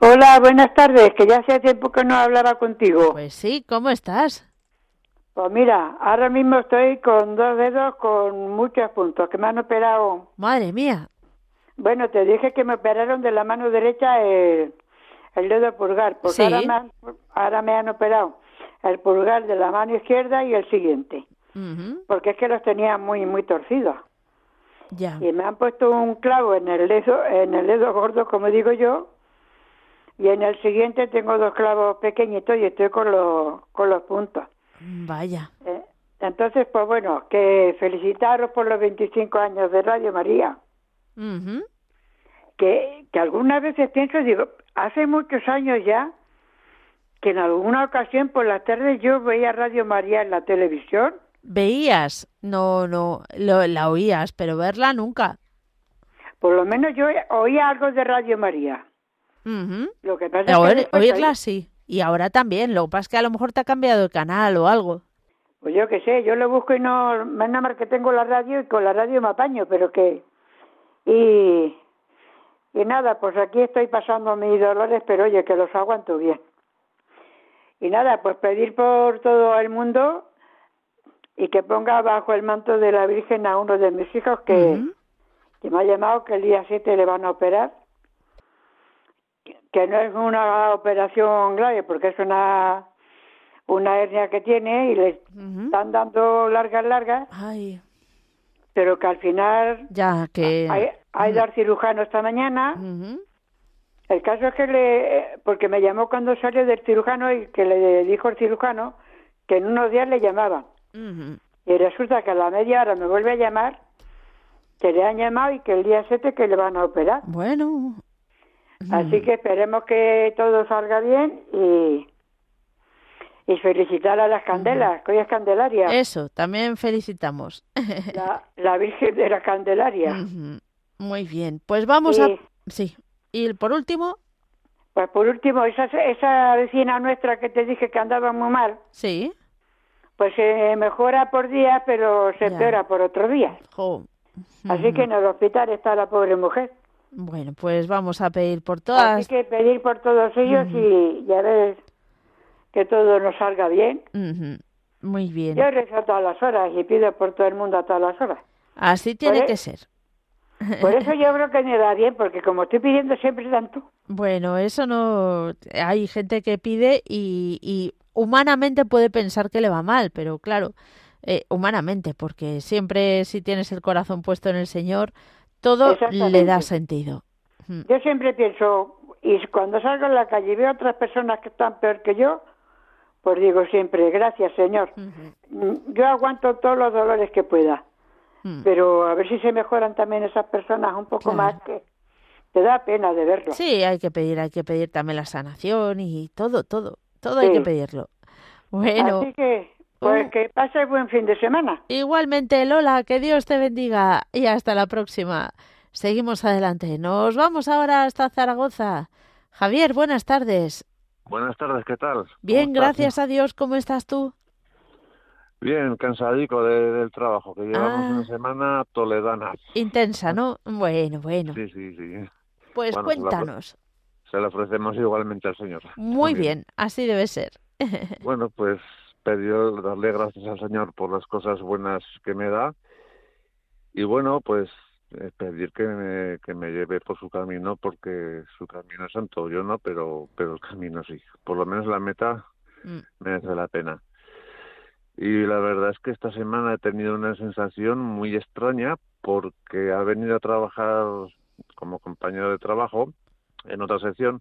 [0.00, 3.12] Hola, buenas tardes, que ya hacía tiempo que no hablaba contigo.
[3.12, 4.44] Pues sí, ¿cómo estás?
[5.34, 10.28] Pues mira, ahora mismo estoy con dos dedos con muchos puntos, que me han operado.
[10.36, 11.08] Madre mía.
[11.76, 14.72] Bueno, te dije que me operaron de la mano derecha el,
[15.36, 16.42] el dedo pulgar, porque Sí.
[16.42, 16.92] ahora, me han,
[17.34, 18.38] ahora me han operado
[18.82, 21.24] el pulgar de la mano izquierda y el siguiente,
[22.06, 23.96] porque es que los tenía muy, muy torcidos.
[24.90, 25.18] Ya.
[25.20, 28.72] Y me han puesto un clavo en el dedo, en el dedo gordo, como digo
[28.72, 29.08] yo,
[30.18, 34.44] y en el siguiente tengo dos clavos pequeñitos y estoy con los, con los puntos.
[34.80, 35.50] Vaya.
[35.64, 35.82] Eh,
[36.20, 40.56] Entonces, pues bueno, que felicitaros por los 25 años de Radio María,
[42.56, 46.10] que, que algunas veces pienso, digo, hace muchos años ya,
[47.20, 52.26] que en alguna ocasión por las tardes yo veía Radio María en la televisión, ¿Veías?
[52.42, 55.36] No, no, lo- la oías, pero verla nunca.
[56.40, 58.84] por lo menos yo oía algo de Radio María.
[60.02, 60.56] Lo que pasa es
[60.90, 61.70] que oírla ahí- sí.
[61.86, 62.74] Y ahora también.
[62.74, 65.02] Lo que pasa es que a lo mejor te ha cambiado el canal o algo.
[65.60, 68.24] Pues yo qué sé, yo lo busco y no, más nada más que tengo la
[68.24, 70.22] radio y con la radio me apaño, pero que...
[71.04, 71.74] Y,
[72.74, 76.40] y nada, pues aquí estoy pasando mis dolores, pero oye, que los aguanto bien.
[77.80, 80.24] Y nada, pues pedir por todo el mundo
[81.36, 84.80] y que ponga bajo el manto de la Virgen a uno de mis hijos que,
[85.62, 87.72] que me ha llamado que el día 7 le van a operar,
[89.72, 92.84] que- no es una operación grave porque es una
[93.66, 95.20] una hernia que tiene y le
[95.66, 97.78] están dando largas, largas, Ay,
[98.72, 100.66] pero que al final ya que...
[100.70, 102.76] hay, ha ido al cirujano esta mañana.
[104.08, 108.04] El caso es que le, porque me llamó cuando salió del cirujano y que le
[108.04, 108.94] dijo el cirujano
[109.46, 110.64] que en unos días le llamaban.
[111.66, 113.80] Y resulta que a la media hora me vuelve a llamar,
[114.80, 117.20] que le han llamado y que el día 7 que le van a operar.
[117.26, 117.96] Bueno.
[118.90, 122.06] Así que esperemos que todo salga bien y,
[123.52, 127.64] y felicitar a las candelas, que hoy es Candelaria, Eso, también felicitamos.
[128.14, 130.14] la, la Virgen de la Candelaria.
[130.98, 131.60] Muy bien.
[131.66, 132.28] Pues vamos Y, a...
[132.68, 132.96] Sí.
[133.32, 134.16] Y por último,
[134.94, 139.32] Pues por último, esa, esa vecina nuestra que te dije que andaba muy mal, sí.
[140.16, 143.58] pues se mejora por día, pero se empeora por otro día.
[143.74, 144.04] Jo.
[144.68, 146.70] Así que en el hospital está la pobre mujer.
[147.10, 149.20] Bueno, pues vamos a pedir por todas.
[149.20, 151.76] Así que pedir por todos ellos y ya ves
[152.72, 154.02] que todo nos salga bien.
[155.00, 155.56] Muy bien.
[155.56, 158.20] Yo rezo a todas las horas y pido por todo el mundo a todas las
[158.20, 158.38] horas.
[158.74, 159.78] Así tiene Por e- que ser.
[160.80, 164.58] Por eso yo creo que me da bien, porque como estoy pidiendo siempre tanto, Bueno,
[164.58, 165.52] eso no.
[165.72, 170.72] Hay gente que pide y, y humanamente puede pensar que le va mal, pero claro,
[171.22, 175.12] eh, humanamente, porque siempre si tienes el corazón puesto en el Señor,
[175.60, 177.22] todo le da sentido.
[177.66, 181.40] Mm, yo siempre pienso, y cuando salgo en la calle y veo a otras personas
[181.40, 182.42] que están peor que yo,
[183.22, 184.90] pues digo siempre, gracias Señor.
[184.96, 187.84] Mm, Yo aguanto todos los dolores que pueda,
[188.44, 188.62] mm.
[188.62, 191.36] pero a ver si se mejoran también esas personas un poco Claro.
[191.36, 191.82] más que
[192.52, 193.52] te da pena de verlo.
[193.52, 197.52] Sí, hay que pedir, hay que pedir también la sanación y todo, todo, todo hay
[197.52, 198.08] que pedirlo.
[198.70, 200.30] Bueno, Así que, pues Oh.
[200.30, 201.82] que pase buen fin de semana.
[201.88, 205.50] igualmente Lola, que Dios te bendiga y hasta la próxima.
[205.92, 206.98] Seguimos adelante.
[206.98, 209.10] Nos vamos ahora hasta Zaragoza.
[209.50, 210.84] Javier, buenas tardes.
[211.24, 212.14] Buenas tardes, ¿qué tal?
[212.24, 213.52] ¿Cómo Bien, gracias a Dios.
[213.54, 214.32] ¿Cómo estás tú?
[215.60, 218.08] Bien, cansadico de- del trabajo, que llevamos Ah.
[218.14, 219.52] una semana toledana.
[219.74, 220.58] Intensa, ¿no?
[220.64, 221.52] Bueno, bueno.
[221.54, 222.28] Sí, sí, sí.
[222.74, 223.76] Pues bueno, cuéntanos.
[224.30, 225.82] Se lo ofrecemos igualmente al Señor.
[225.96, 226.54] Muy También.
[226.58, 227.50] bien, así debe ser.
[228.22, 228.80] Bueno, pues
[229.30, 232.74] pedir, darle gracias al Señor por las cosas buenas que me da.
[233.92, 234.70] Y bueno, pues
[235.12, 239.48] eh, pedir que me, que me lleve por su camino, porque su camino es santo.
[239.48, 241.20] Yo no, pero, pero el camino sí.
[241.44, 242.44] Por lo menos la meta
[242.84, 244.02] Mm, merece la pena.
[245.16, 250.02] Y la verdad es que esta semana he tenido una sensación muy extraña porque ha
[250.02, 251.06] venido a trabajar
[251.74, 253.12] como compañero de trabajo
[253.64, 254.40] en otra sección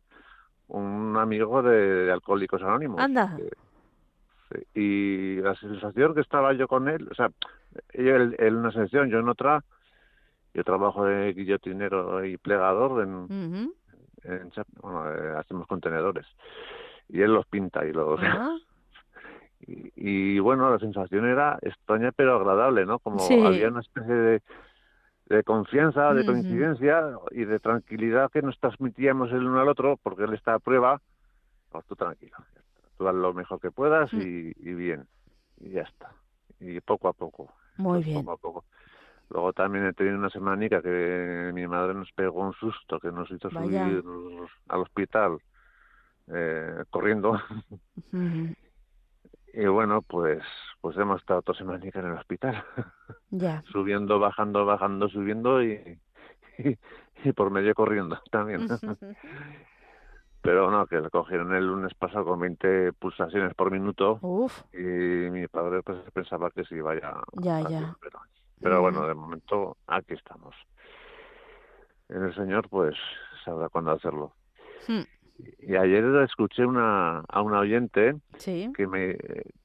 [0.68, 3.00] un amigo de, de Alcohólicos Anónimos.
[3.00, 3.38] Anda.
[4.74, 7.30] Y la sensación que estaba yo con él, o sea,
[7.94, 9.64] él en una sección, yo en otra,
[10.54, 13.28] yo trabajo de guillotinero y plegador en,
[14.52, 16.26] Chap- bueno, eh, hacemos contenedores
[17.10, 18.58] y él los pinta y los Ah,
[19.62, 23.40] y, y, bueno la sensación era extraña pero agradable no como Sí.
[23.44, 24.42] había una especie de
[25.28, 30.24] de confianza, de coincidencia y de tranquilidad que nos transmitíamos el uno al otro, porque
[30.24, 31.02] él está a prueba,
[31.70, 32.38] pues tú tranquilo.
[32.98, 34.22] Tú haz lo mejor que puedas Mm.
[34.22, 35.08] y, y bien,
[35.60, 36.12] y ya está.
[36.60, 38.24] Y poco a poco, Muy bien.
[38.26, 38.66] poco a poco.
[39.30, 43.30] Luego también he tenido una semanica que mi madre nos pegó un susto, que nos
[43.30, 43.86] hizo Vaya.
[43.86, 44.04] subir
[44.70, 45.38] al hospital
[46.28, 47.40] eh, corriendo.
[49.54, 50.44] Y bueno, pues
[50.82, 52.64] pues hemos estado toda semanica en el hospital.
[53.32, 53.62] Ya.
[53.72, 56.00] subiendo, bajando, bajando, subiendo y,
[56.60, 56.78] y,
[57.24, 58.68] y por medio corriendo también.
[60.48, 64.78] Pero no, que le cogieron el lunes pasado con 20 pulsaciones por minuto Uf, y
[64.78, 67.22] mi padre pues pensaba que se iba ya.
[67.34, 67.94] Ya.
[68.00, 68.20] Pero,
[68.62, 70.56] pero bueno, de momento aquí estamos.
[72.08, 72.96] El señor pues
[73.44, 74.32] sabrá cuándo hacerlo.
[74.88, 75.02] Hmm.
[75.60, 78.72] Y ayer escuché una, a una oyente sí.
[78.74, 79.18] que me,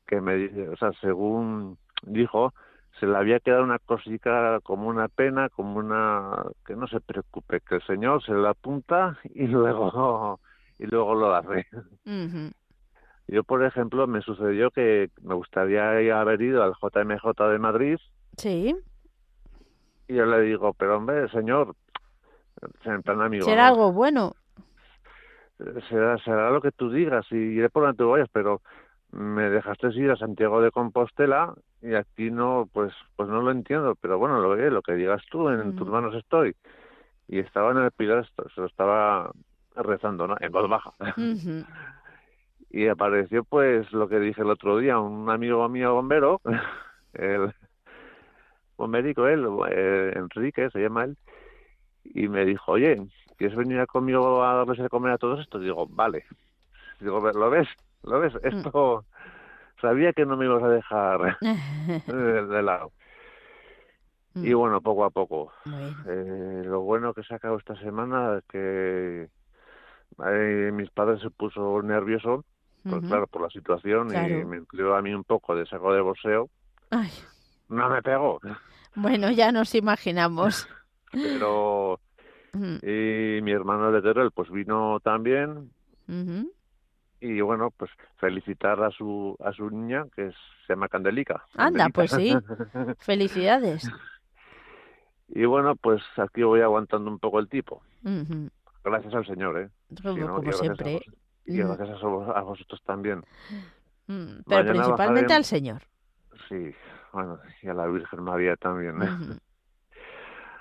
[0.05, 2.53] que me, o sea, según dijo,
[2.99, 7.61] se le había quedado una cosica como una pena, como una, que no se preocupe,
[7.61, 10.41] que el Señor se la apunta y luego,
[10.83, 11.67] y luego lo hace.
[13.29, 17.97] Yo, por ejemplo, me sucedió que me gustaría haber ido al JMJ de Madrid
[18.37, 18.75] Sí.
[20.09, 21.75] y yo le digo, pero hombre, Señor,
[22.85, 23.69] en plan amigo, Será ¿no?
[23.75, 24.35] algo bueno.
[25.89, 28.61] será, será lo que tú digas y iré por donde tú vayas, pero
[29.13, 33.95] me dejaste ir a Santiago de Compostela y aquí no, pues, pues no lo entiendo,
[34.01, 35.93] pero bueno, lo que, lo que digas tú, en tus Ujú.
[35.93, 36.57] manos estoy.
[37.29, 39.31] Y estaba en el pilar, se lo estaba
[39.77, 40.37] rezando, ¿no?
[40.41, 40.93] En voz baja.
[42.75, 46.41] Y apareció, pues, lo que dije el otro día, un amigo mío bombero,
[47.13, 47.53] el
[48.79, 51.19] bomberico, él, eh, Enrique, se llama él,
[52.05, 53.07] y me dijo, oye,
[53.37, 55.61] ¿quieres venir conmigo a darles de comer a todos estos?
[55.61, 56.25] Digo, vale.
[57.01, 57.69] Digo, ¿lo ves?
[58.05, 58.33] ¿Lo ves?
[58.43, 59.05] Esto...
[59.81, 61.39] Sabía que no me ibas a dejar
[62.07, 62.93] de, de lado.
[64.37, 65.53] Y Mm, bueno, poco a poco.
[65.67, 65.97] bueno.
[66.07, 69.29] Eh, lo bueno que he sacado esta semana es que
[70.27, 72.45] eh, mis padres se puso nervioso,
[72.83, 74.09] pues claro, por la situación
[74.41, 76.49] y me incluyó a mí un poco de saco de boxeo.
[76.91, 77.11] Ay,
[77.69, 78.39] No me pegó,
[78.95, 80.69] bueno, ya nos imaginamos.
[81.13, 81.99] pero
[82.55, 85.71] y mi hermano de Teruel pues vino también
[87.21, 90.35] y bueno, pues felicitar a su a su niña que es-
[90.67, 91.45] se llama Candelica.
[91.57, 92.35] Anda, pues sí.
[92.99, 93.89] Felicidades.
[95.29, 97.83] y bueno, pues aquí voy aguantando un poco el tipo.
[98.85, 99.69] Gracias al Señor, ¿eh?
[100.01, 100.27] Como, Sí, ¿no?
[100.29, 101.01] como Y gracias a siempre.
[101.45, 103.19] Y gracias a, vos- a vosotros también.
[104.07, 105.83] Mm, Pero Mañana principalmente bajaré- al Señor.
[106.49, 106.75] Sí,
[107.13, 109.03] bueno, y a la Virgen María también.
[109.03, 109.07] ¿eh?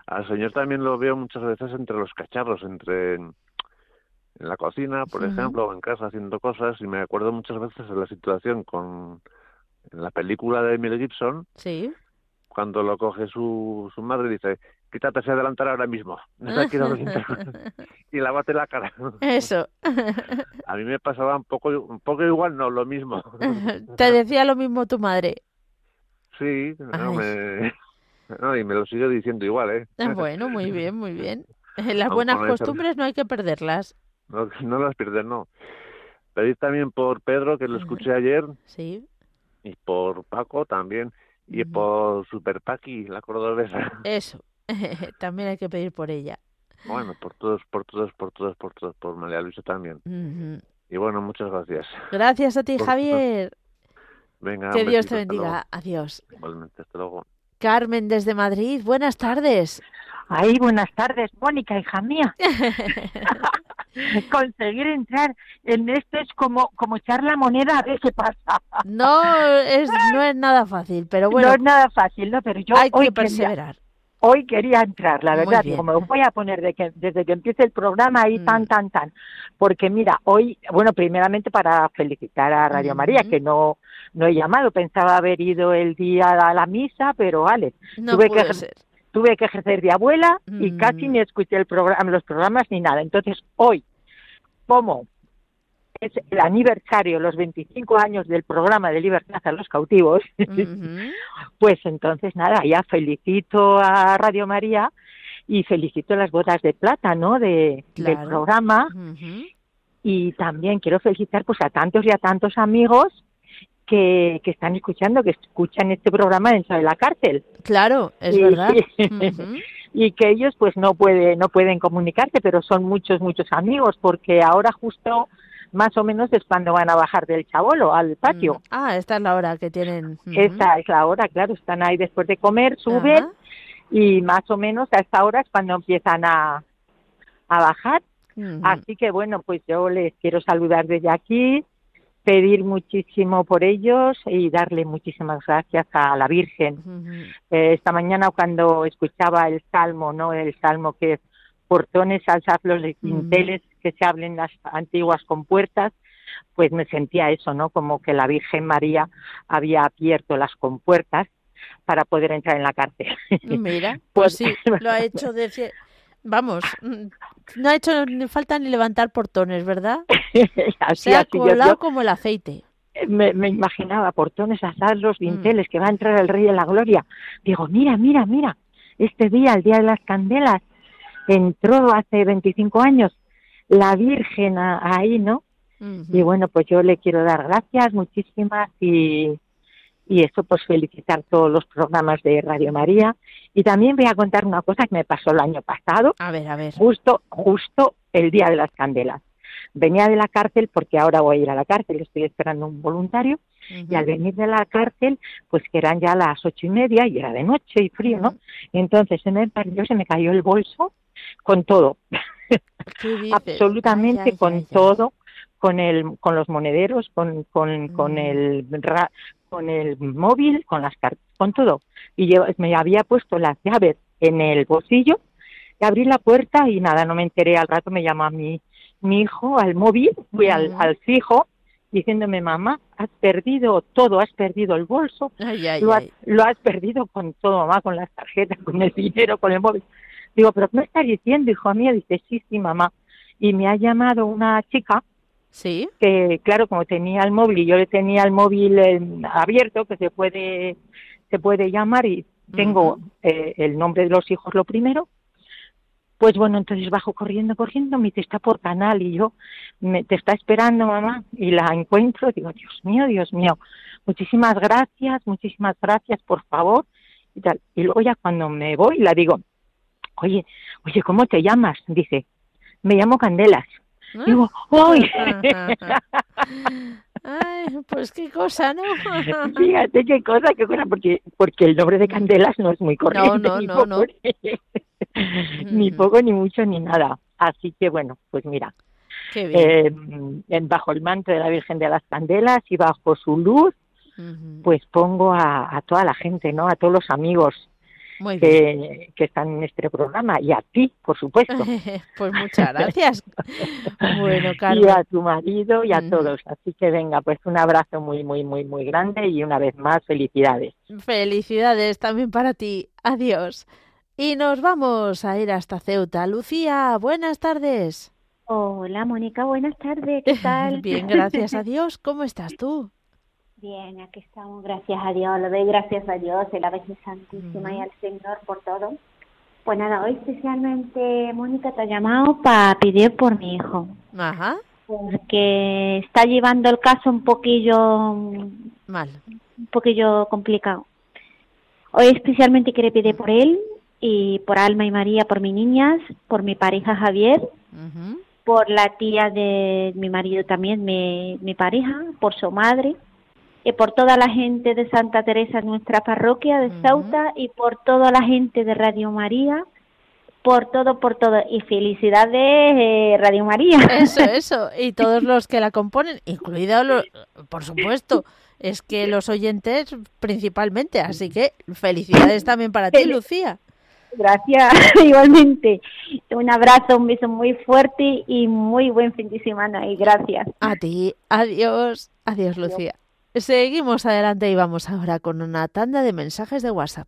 [0.08, 3.34] Al Señor también lo veo muchas veces entre los cacharros, entre en,
[4.40, 7.96] la cocina, por ejemplo, o en casa haciendo cosas, y me acuerdo muchas veces de
[7.96, 9.22] la situación con
[9.92, 11.94] en la película de Mel Gibson, Sí.
[12.48, 14.60] cuando lo coge su, su madre y dice,
[14.92, 16.18] quítate ese delantal ahora mismo,
[18.12, 18.94] y lávate la cara.
[19.22, 19.68] Eso.
[20.68, 23.24] A mí me pasaba un poco, un poco igual, no, lo mismo.
[23.98, 25.44] Te decía lo mismo tu madre.
[26.38, 27.18] Sí, no, Ay.
[27.18, 27.74] me...
[28.40, 29.88] no, y me lo sigue diciendo igual, ¿eh?
[29.98, 31.46] Ah, Bueno, muy bien, muy bien.
[31.78, 33.96] Las buenas costumbres no hay que perderlas.
[34.28, 35.48] No, no las pierdes, no.
[36.34, 39.06] Pedir también por Pedro, que lo escuché ayer, Sí.
[39.64, 41.12] y por Paco también,
[41.48, 44.00] y por Super Paqui, la cordobesa.
[44.04, 44.40] Eso.
[45.20, 46.40] También hay que pedir por ella.
[46.86, 50.02] Bueno, por todos, por todos, por todos, por todos, por María Luisa también.
[50.90, 51.86] Y bueno, muchas gracias.
[52.12, 53.56] Gracias a ti, Por- Javier.
[54.40, 55.68] Venga, Que Dios te bendiga.
[55.70, 56.24] Adiós.
[56.32, 57.26] Igualmente, hasta luego.
[57.60, 59.84] Carmen desde Madrid, buenas tardes.
[60.28, 62.36] Ay, buenas tardes, Mónica, hija mía.
[64.32, 68.62] Conseguir entrar en esto es como, como echar la moneda a ver qué pasa.
[68.86, 69.22] No
[69.60, 72.42] es, no es nada fácil, pero bueno, no es nada fácil, ¿no?
[72.42, 73.78] Pero yo hay hoy que quería, perseverar.
[74.22, 75.64] Hoy quería entrar, la verdad.
[75.64, 78.46] Digo, me voy a poner de que, desde que empiece el programa ahí Mm.
[78.46, 79.14] tan, tan, tan.
[79.58, 83.78] Porque mira, hoy, bueno, primeramente para felicitar a Radio María, que no,
[84.14, 84.72] no he llamado.
[84.72, 87.74] Pensaba haber ido el día a la misa, pero vale.
[87.98, 88.74] No tuve que- ser.
[89.12, 90.78] tuve que ejercer de abuela y Mm.
[90.78, 93.02] casi ni escuché el programa, los programas ni nada.
[93.02, 93.84] Entonces, hoy,
[94.68, 95.06] como
[96.02, 100.24] es el aniversario, los 25 años del programa de Libertad a los cautivos,
[101.60, 104.92] pues entonces nada, ya felicito a Radio María
[105.48, 107.40] y felicito las bodas de plata, ¿no?
[107.40, 108.90] De, del programa
[110.04, 113.24] y también quiero felicitar pues a tantos y a tantos amigos
[113.86, 117.44] que, que están escuchando, que escuchan este programa dentro de la cárcel.
[117.62, 118.74] Claro, es verdad.
[118.98, 119.58] Ujú.
[119.94, 124.42] y que ellos pues no puede, no pueden comunicarse, pero son muchos, muchos amigos, porque
[124.42, 125.28] ahora justo
[125.72, 128.56] más o menos es cuando van a bajar del chabolo al patio.
[128.56, 128.64] Mm.
[128.72, 130.18] Ah, esta es la hora que tienen.
[130.26, 133.28] Esa es la hora, claro, están ahí después de comer, suben
[133.92, 136.64] y más o menos a esta hora es cuando empiezan a,
[137.48, 138.02] a bajar.
[138.64, 141.64] Así que bueno, pues yo les quiero saludar desde aquí,
[142.24, 147.34] pedir muchísimo por ellos y darle muchísimas gracias a la Virgen.
[147.52, 150.34] Eh, esta mañana cuando escuchaba el salmo, ¿no?
[150.34, 151.20] El salmo que es
[151.68, 155.92] portones, alzad los dinteles que se abren las antiguas compuertas,
[156.56, 157.70] pues me sentía eso, ¿no?
[157.70, 159.10] Como que la Virgen María
[159.48, 161.28] había abierto las compuertas
[161.86, 163.08] para poder entrar en la cárcel.
[163.44, 165.72] Mira, pues Pues- sí, lo ha hecho de...
[166.24, 167.08] Vamos, mm,
[167.60, 170.00] no ha hecho ni falta ni levantar portones, ¿verdad?
[170.80, 172.64] así, Se ha así, colado yo como el aceite.
[173.08, 175.42] me, me imaginaba portones, alzad los Mm.
[175.70, 177.06] que va a entrar el Rey de la Gloria.
[177.44, 178.56] Digo, mira, mira, mira,
[179.00, 180.62] este día, el día de las candelas,
[181.28, 183.18] entró hace 25 años
[183.72, 185.44] la Virgen ahí, ¿no?
[186.14, 189.32] Y bueno, pues yo le quiero dar gracias muchísimas y,
[190.08, 193.16] y eso pues felicitar todos los programas de Radio María.
[193.56, 196.48] Y también voy a contar una cosa que me pasó el año pasado, A ver,
[196.48, 196.74] a ver.
[196.76, 199.22] justo, justo el día de las candelas.
[199.74, 202.82] Venía de la cárcel porque ahora voy a ir a la cárcel, estoy esperando un
[202.82, 205.18] voluntario y al venir de la cárcel,
[205.50, 208.36] pues que eran ya las ocho y media y era de noche y frío, ¿no?
[208.74, 210.94] Entonces se me perdió, se me cayó el bolso
[211.42, 211.98] con todo.
[213.32, 215.14] Absolutamente Ay, con ay, todo,
[215.58, 218.18] con el, con los monederos, con, con, con Mm.
[218.18, 218.66] el
[219.50, 221.82] con el móvil, con las cartas, con todo.
[222.16, 225.20] Y yo me había puesto las llaves en el bolsillo
[225.80, 227.58] y abrí la puerta y nada, no me enteré.
[227.58, 228.62] Al rato me llama mi,
[229.02, 231.48] mi hijo al móvil, fui al, al fijo
[231.92, 236.14] diciéndome, mamá, has perdido todo, has perdido el bolso, Ay, ay, lo, has, ay.
[236.26, 239.84] lo has perdido con todo, mamá, con las tarjetas, con el dinero, con el móvil.
[240.36, 241.94] Digo, ¿pero qué me estás diciendo, hijo mío?
[241.94, 242.92] Dice, sí, sí, mamá.
[243.40, 245.04] Y me ha llamado una chica
[245.50, 245.90] ¿Sí?
[246.00, 249.02] que, claro, como tenía el móvil y yo le tenía el móvil eh,
[249.32, 250.78] abierto, que se puede,
[251.30, 252.26] se puede llamar y
[252.56, 255.08] tengo eh, el nombre de los hijos lo primero,
[256.18, 259.34] pues bueno, entonces bajo corriendo, corriendo, me dice, está por canal y yo,
[259.80, 263.58] me, te está esperando mamá y la encuentro, digo, Dios mío, Dios mío,
[264.06, 266.86] muchísimas gracias, muchísimas gracias, por favor,
[267.34, 267.60] y tal.
[267.74, 269.40] Y luego ya cuando me voy la digo,
[270.16, 270.46] oye,
[270.86, 271.78] oye, ¿cómo te llamas?
[271.88, 272.26] Dice,
[272.84, 273.66] me llamo Candelas.
[274.16, 274.24] Ah.
[274.26, 275.10] Digo, ¡ay!
[277.24, 278.82] Ay, pues qué cosa, ¿no?
[279.58, 283.48] Fíjate qué cosa, qué cosa, porque, porque el nombre de Candelas no es muy corriente.
[283.48, 284.04] no, ni no, poco, no.
[285.72, 287.20] ni poco, ni mucho, ni nada.
[287.38, 288.74] Así que bueno, pues mira,
[289.34, 290.44] Qué bien.
[290.50, 293.76] eh, bajo el manto de la Virgen de las Candelas y bajo su luz,
[294.64, 296.68] pues pongo a, a toda la gente, ¿no?
[296.68, 297.70] A todos los amigos.
[298.40, 301.54] Que, que están en este programa y a ti, por supuesto.
[302.18, 303.24] Pues muchas gracias.
[304.20, 304.90] Bueno, y Carmen.
[304.90, 306.42] a tu marido y a todos.
[306.46, 310.04] Así que venga, pues un abrazo muy, muy, muy, muy grande y una vez más
[310.06, 310.74] felicidades.
[311.00, 312.90] Felicidades también para ti.
[313.04, 313.66] Adiós.
[314.18, 316.28] Y nos vamos a ir hasta Ceuta.
[316.28, 318.12] Lucía, buenas tardes.
[318.46, 320.82] Hola, Mónica, buenas tardes, ¿qué tal?
[320.82, 321.98] Bien, gracias a Dios.
[321.98, 322.92] ¿Cómo estás tú?
[323.62, 327.72] Bien, aquí estamos, gracias a Dios, le doy gracias a Dios, a la Virgen Santísima
[327.72, 328.94] y al Señor por todo.
[329.64, 333.88] Pues nada, hoy especialmente Mónica te ha llamado para pedir por mi hijo,
[334.18, 334.56] Ajá.
[334.88, 337.78] porque está llevando el caso un poquillo,
[338.12, 339.10] un Mal.
[339.72, 340.88] poquillo complicado.
[341.92, 343.60] Hoy especialmente quiero pedir por él
[344.00, 347.48] y por Alma y María, por mis niñas, por mi pareja Javier,
[348.44, 352.96] por la tía de mi marido también, mi, mi pareja, por su madre,
[353.64, 356.72] y por toda la gente de Santa Teresa, nuestra parroquia de.
[356.82, 359.64] Ceuta, y por toda la gente de Radio María,
[360.42, 361.44] por todo, por todo.
[361.50, 363.78] Y felicidades, eh, Radio María.
[364.00, 364.70] Eso, eso.
[364.80, 367.04] Y todos los que la componen, incluido, lo-
[367.50, 368.24] por supuesto,
[368.58, 371.00] es que los oyentes principalmente.
[371.00, 373.60] Así que felicidades también para ti, Lucía.
[374.14, 374.74] Gracias,
[375.06, 375.80] igualmente.
[376.32, 379.86] Un abrazo, un beso muy fuerte y muy buen fin de semana.
[379.88, 380.48] Y gracias.
[380.60, 381.14] A ti.
[381.30, 382.10] Adiós.
[382.26, 382.96] Adiós, Lucía.
[383.34, 387.08] Seguimos adelante y vamos ahora con una tanda de mensajes de WhatsApp.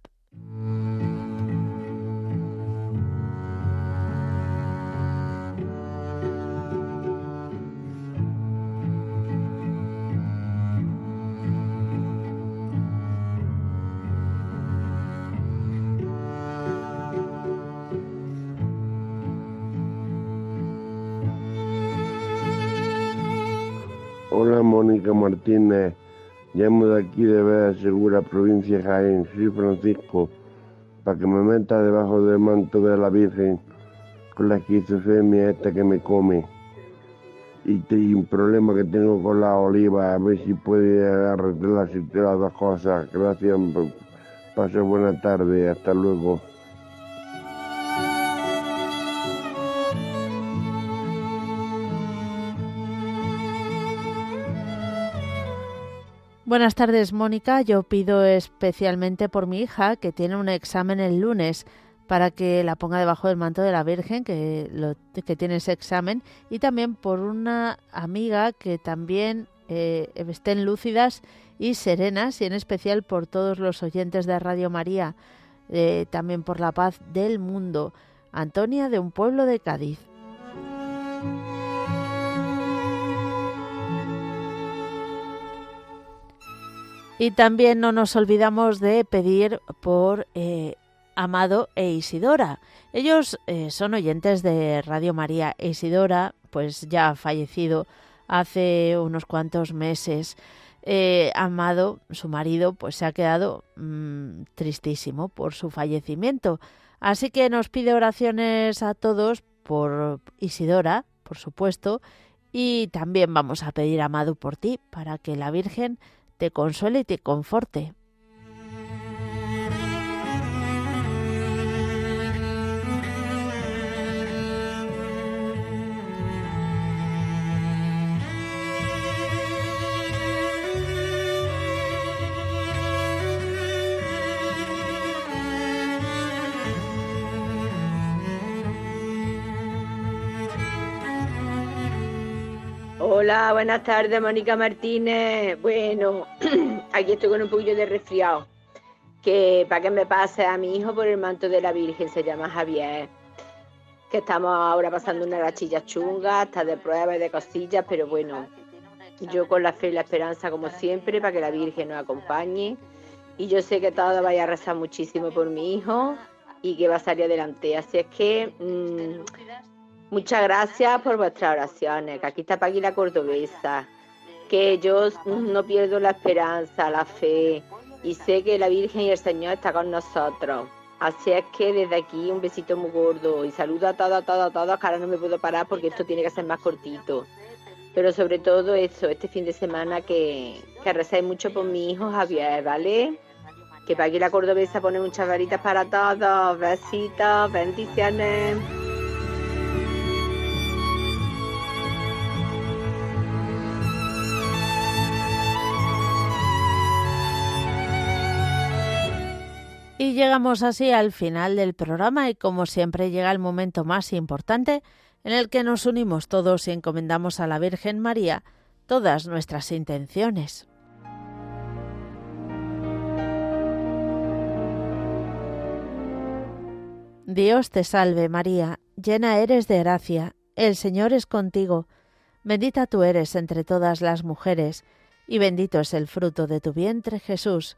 [24.36, 25.94] Hola Mónica Martínez,
[26.54, 30.30] llamo de aquí de Vega Segura, provincia de Jaén, soy Francisco,
[31.04, 33.60] para que me meta debajo del manto de la Virgen
[34.36, 36.46] con la esquizofrenia esta que me come
[37.66, 42.14] y, y un problema que tengo con la oliva, a ver si puede arreglar las
[42.14, 43.12] las dos cosas.
[43.12, 43.58] Gracias,
[44.56, 46.42] pase buena tarde, hasta luego.
[56.54, 57.64] Buenas tardes, Mónica.
[57.64, 61.66] Yo pido especialmente por mi hija, que tiene un examen el lunes,
[62.06, 64.96] para que la ponga debajo del manto de la Virgen, que, lo,
[65.26, 71.24] que tiene ese examen, y también por una amiga que también eh, estén lúcidas
[71.58, 75.16] y serenas, y en especial por todos los oyentes de Radio María,
[75.70, 77.96] eh, también por la paz del mundo.
[78.32, 80.13] Antonia de un pueblo de Cádiz.
[87.20, 90.76] Y también no nos olvidamos de pedir por eh,
[91.16, 92.60] Amado e Isidora.
[92.92, 95.56] Ellos eh, son oyentes de Radio María.
[95.60, 97.86] Isidora, pues ya ha fallecido
[98.28, 100.38] hace unos cuantos meses.
[100.82, 106.60] Eh, Amado, su marido, pues se ha quedado mm, tristísimo por su fallecimiento.
[107.00, 112.02] Así que nos pide oraciones a todos por Isidora, por supuesto,
[112.52, 116.00] y también vamos a pedir Amado por ti, para que la Virgen
[116.44, 117.94] te consuele y te conforte.
[143.24, 145.58] Hola, buenas tardes, Mónica Martínez.
[145.62, 146.28] Bueno,
[146.92, 148.48] aquí estoy con un poquillo de resfriado.
[149.22, 152.22] Que para que me pase a mi hijo por el manto de la Virgen, se
[152.22, 153.08] llama Javier.
[154.12, 158.46] Que estamos ahora pasando una rachilla chunga, hasta de pruebas y de cosillas, pero bueno,
[159.32, 162.76] yo con la fe y la esperanza, como siempre, para que la Virgen nos acompañe.
[163.38, 166.18] Y yo sé que todo vaya a rezar muchísimo por mi hijo
[166.62, 167.78] y que va a salir adelante.
[167.78, 169.24] Así es que mmm,
[170.14, 173.88] Muchas gracias por vuestras oraciones, que aquí está Paqui la cordobesa,
[174.48, 177.64] que yo no pierdo la esperanza, la fe,
[178.04, 180.68] y sé que la Virgen y el Señor están con nosotros.
[181.00, 184.46] Así es que desde aquí un besito muy gordo y saludo a todos, a todos,
[184.46, 187.26] a todos, que ahora no me puedo parar porque esto tiene que ser más cortito.
[187.96, 192.12] Pero sobre todo eso, este fin de semana que, que recéis mucho por mi hijo
[192.12, 193.20] Javier, ¿vale?
[193.88, 196.60] Que Paqui la cordobesa pone muchas varitas para todos.
[196.60, 198.83] Besitos, bendiciones.
[210.14, 214.84] Llegamos así al final del programa y como siempre llega el momento más importante
[215.24, 218.44] en el que nos unimos todos y encomendamos a la Virgen María
[218.86, 220.68] todas nuestras intenciones.
[227.26, 231.88] Dios te salve María, llena eres de gracia, el Señor es contigo,
[232.44, 234.84] bendita tú eres entre todas las mujeres,
[235.26, 237.78] y bendito es el fruto de tu vientre Jesús.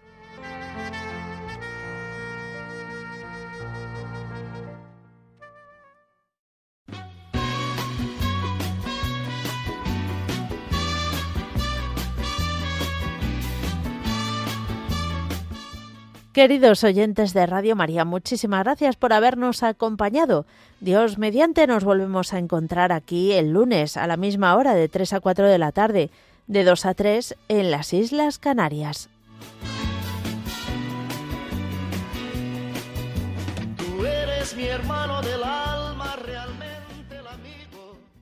[16.33, 20.45] Queridos oyentes de Radio María, muchísimas gracias por habernos acompañado.
[20.79, 25.11] Dios mediante nos volvemos a encontrar aquí el lunes a la misma hora de 3
[25.11, 26.09] a 4 de la tarde,
[26.47, 29.09] de 2 a 3 en las Islas Canarias.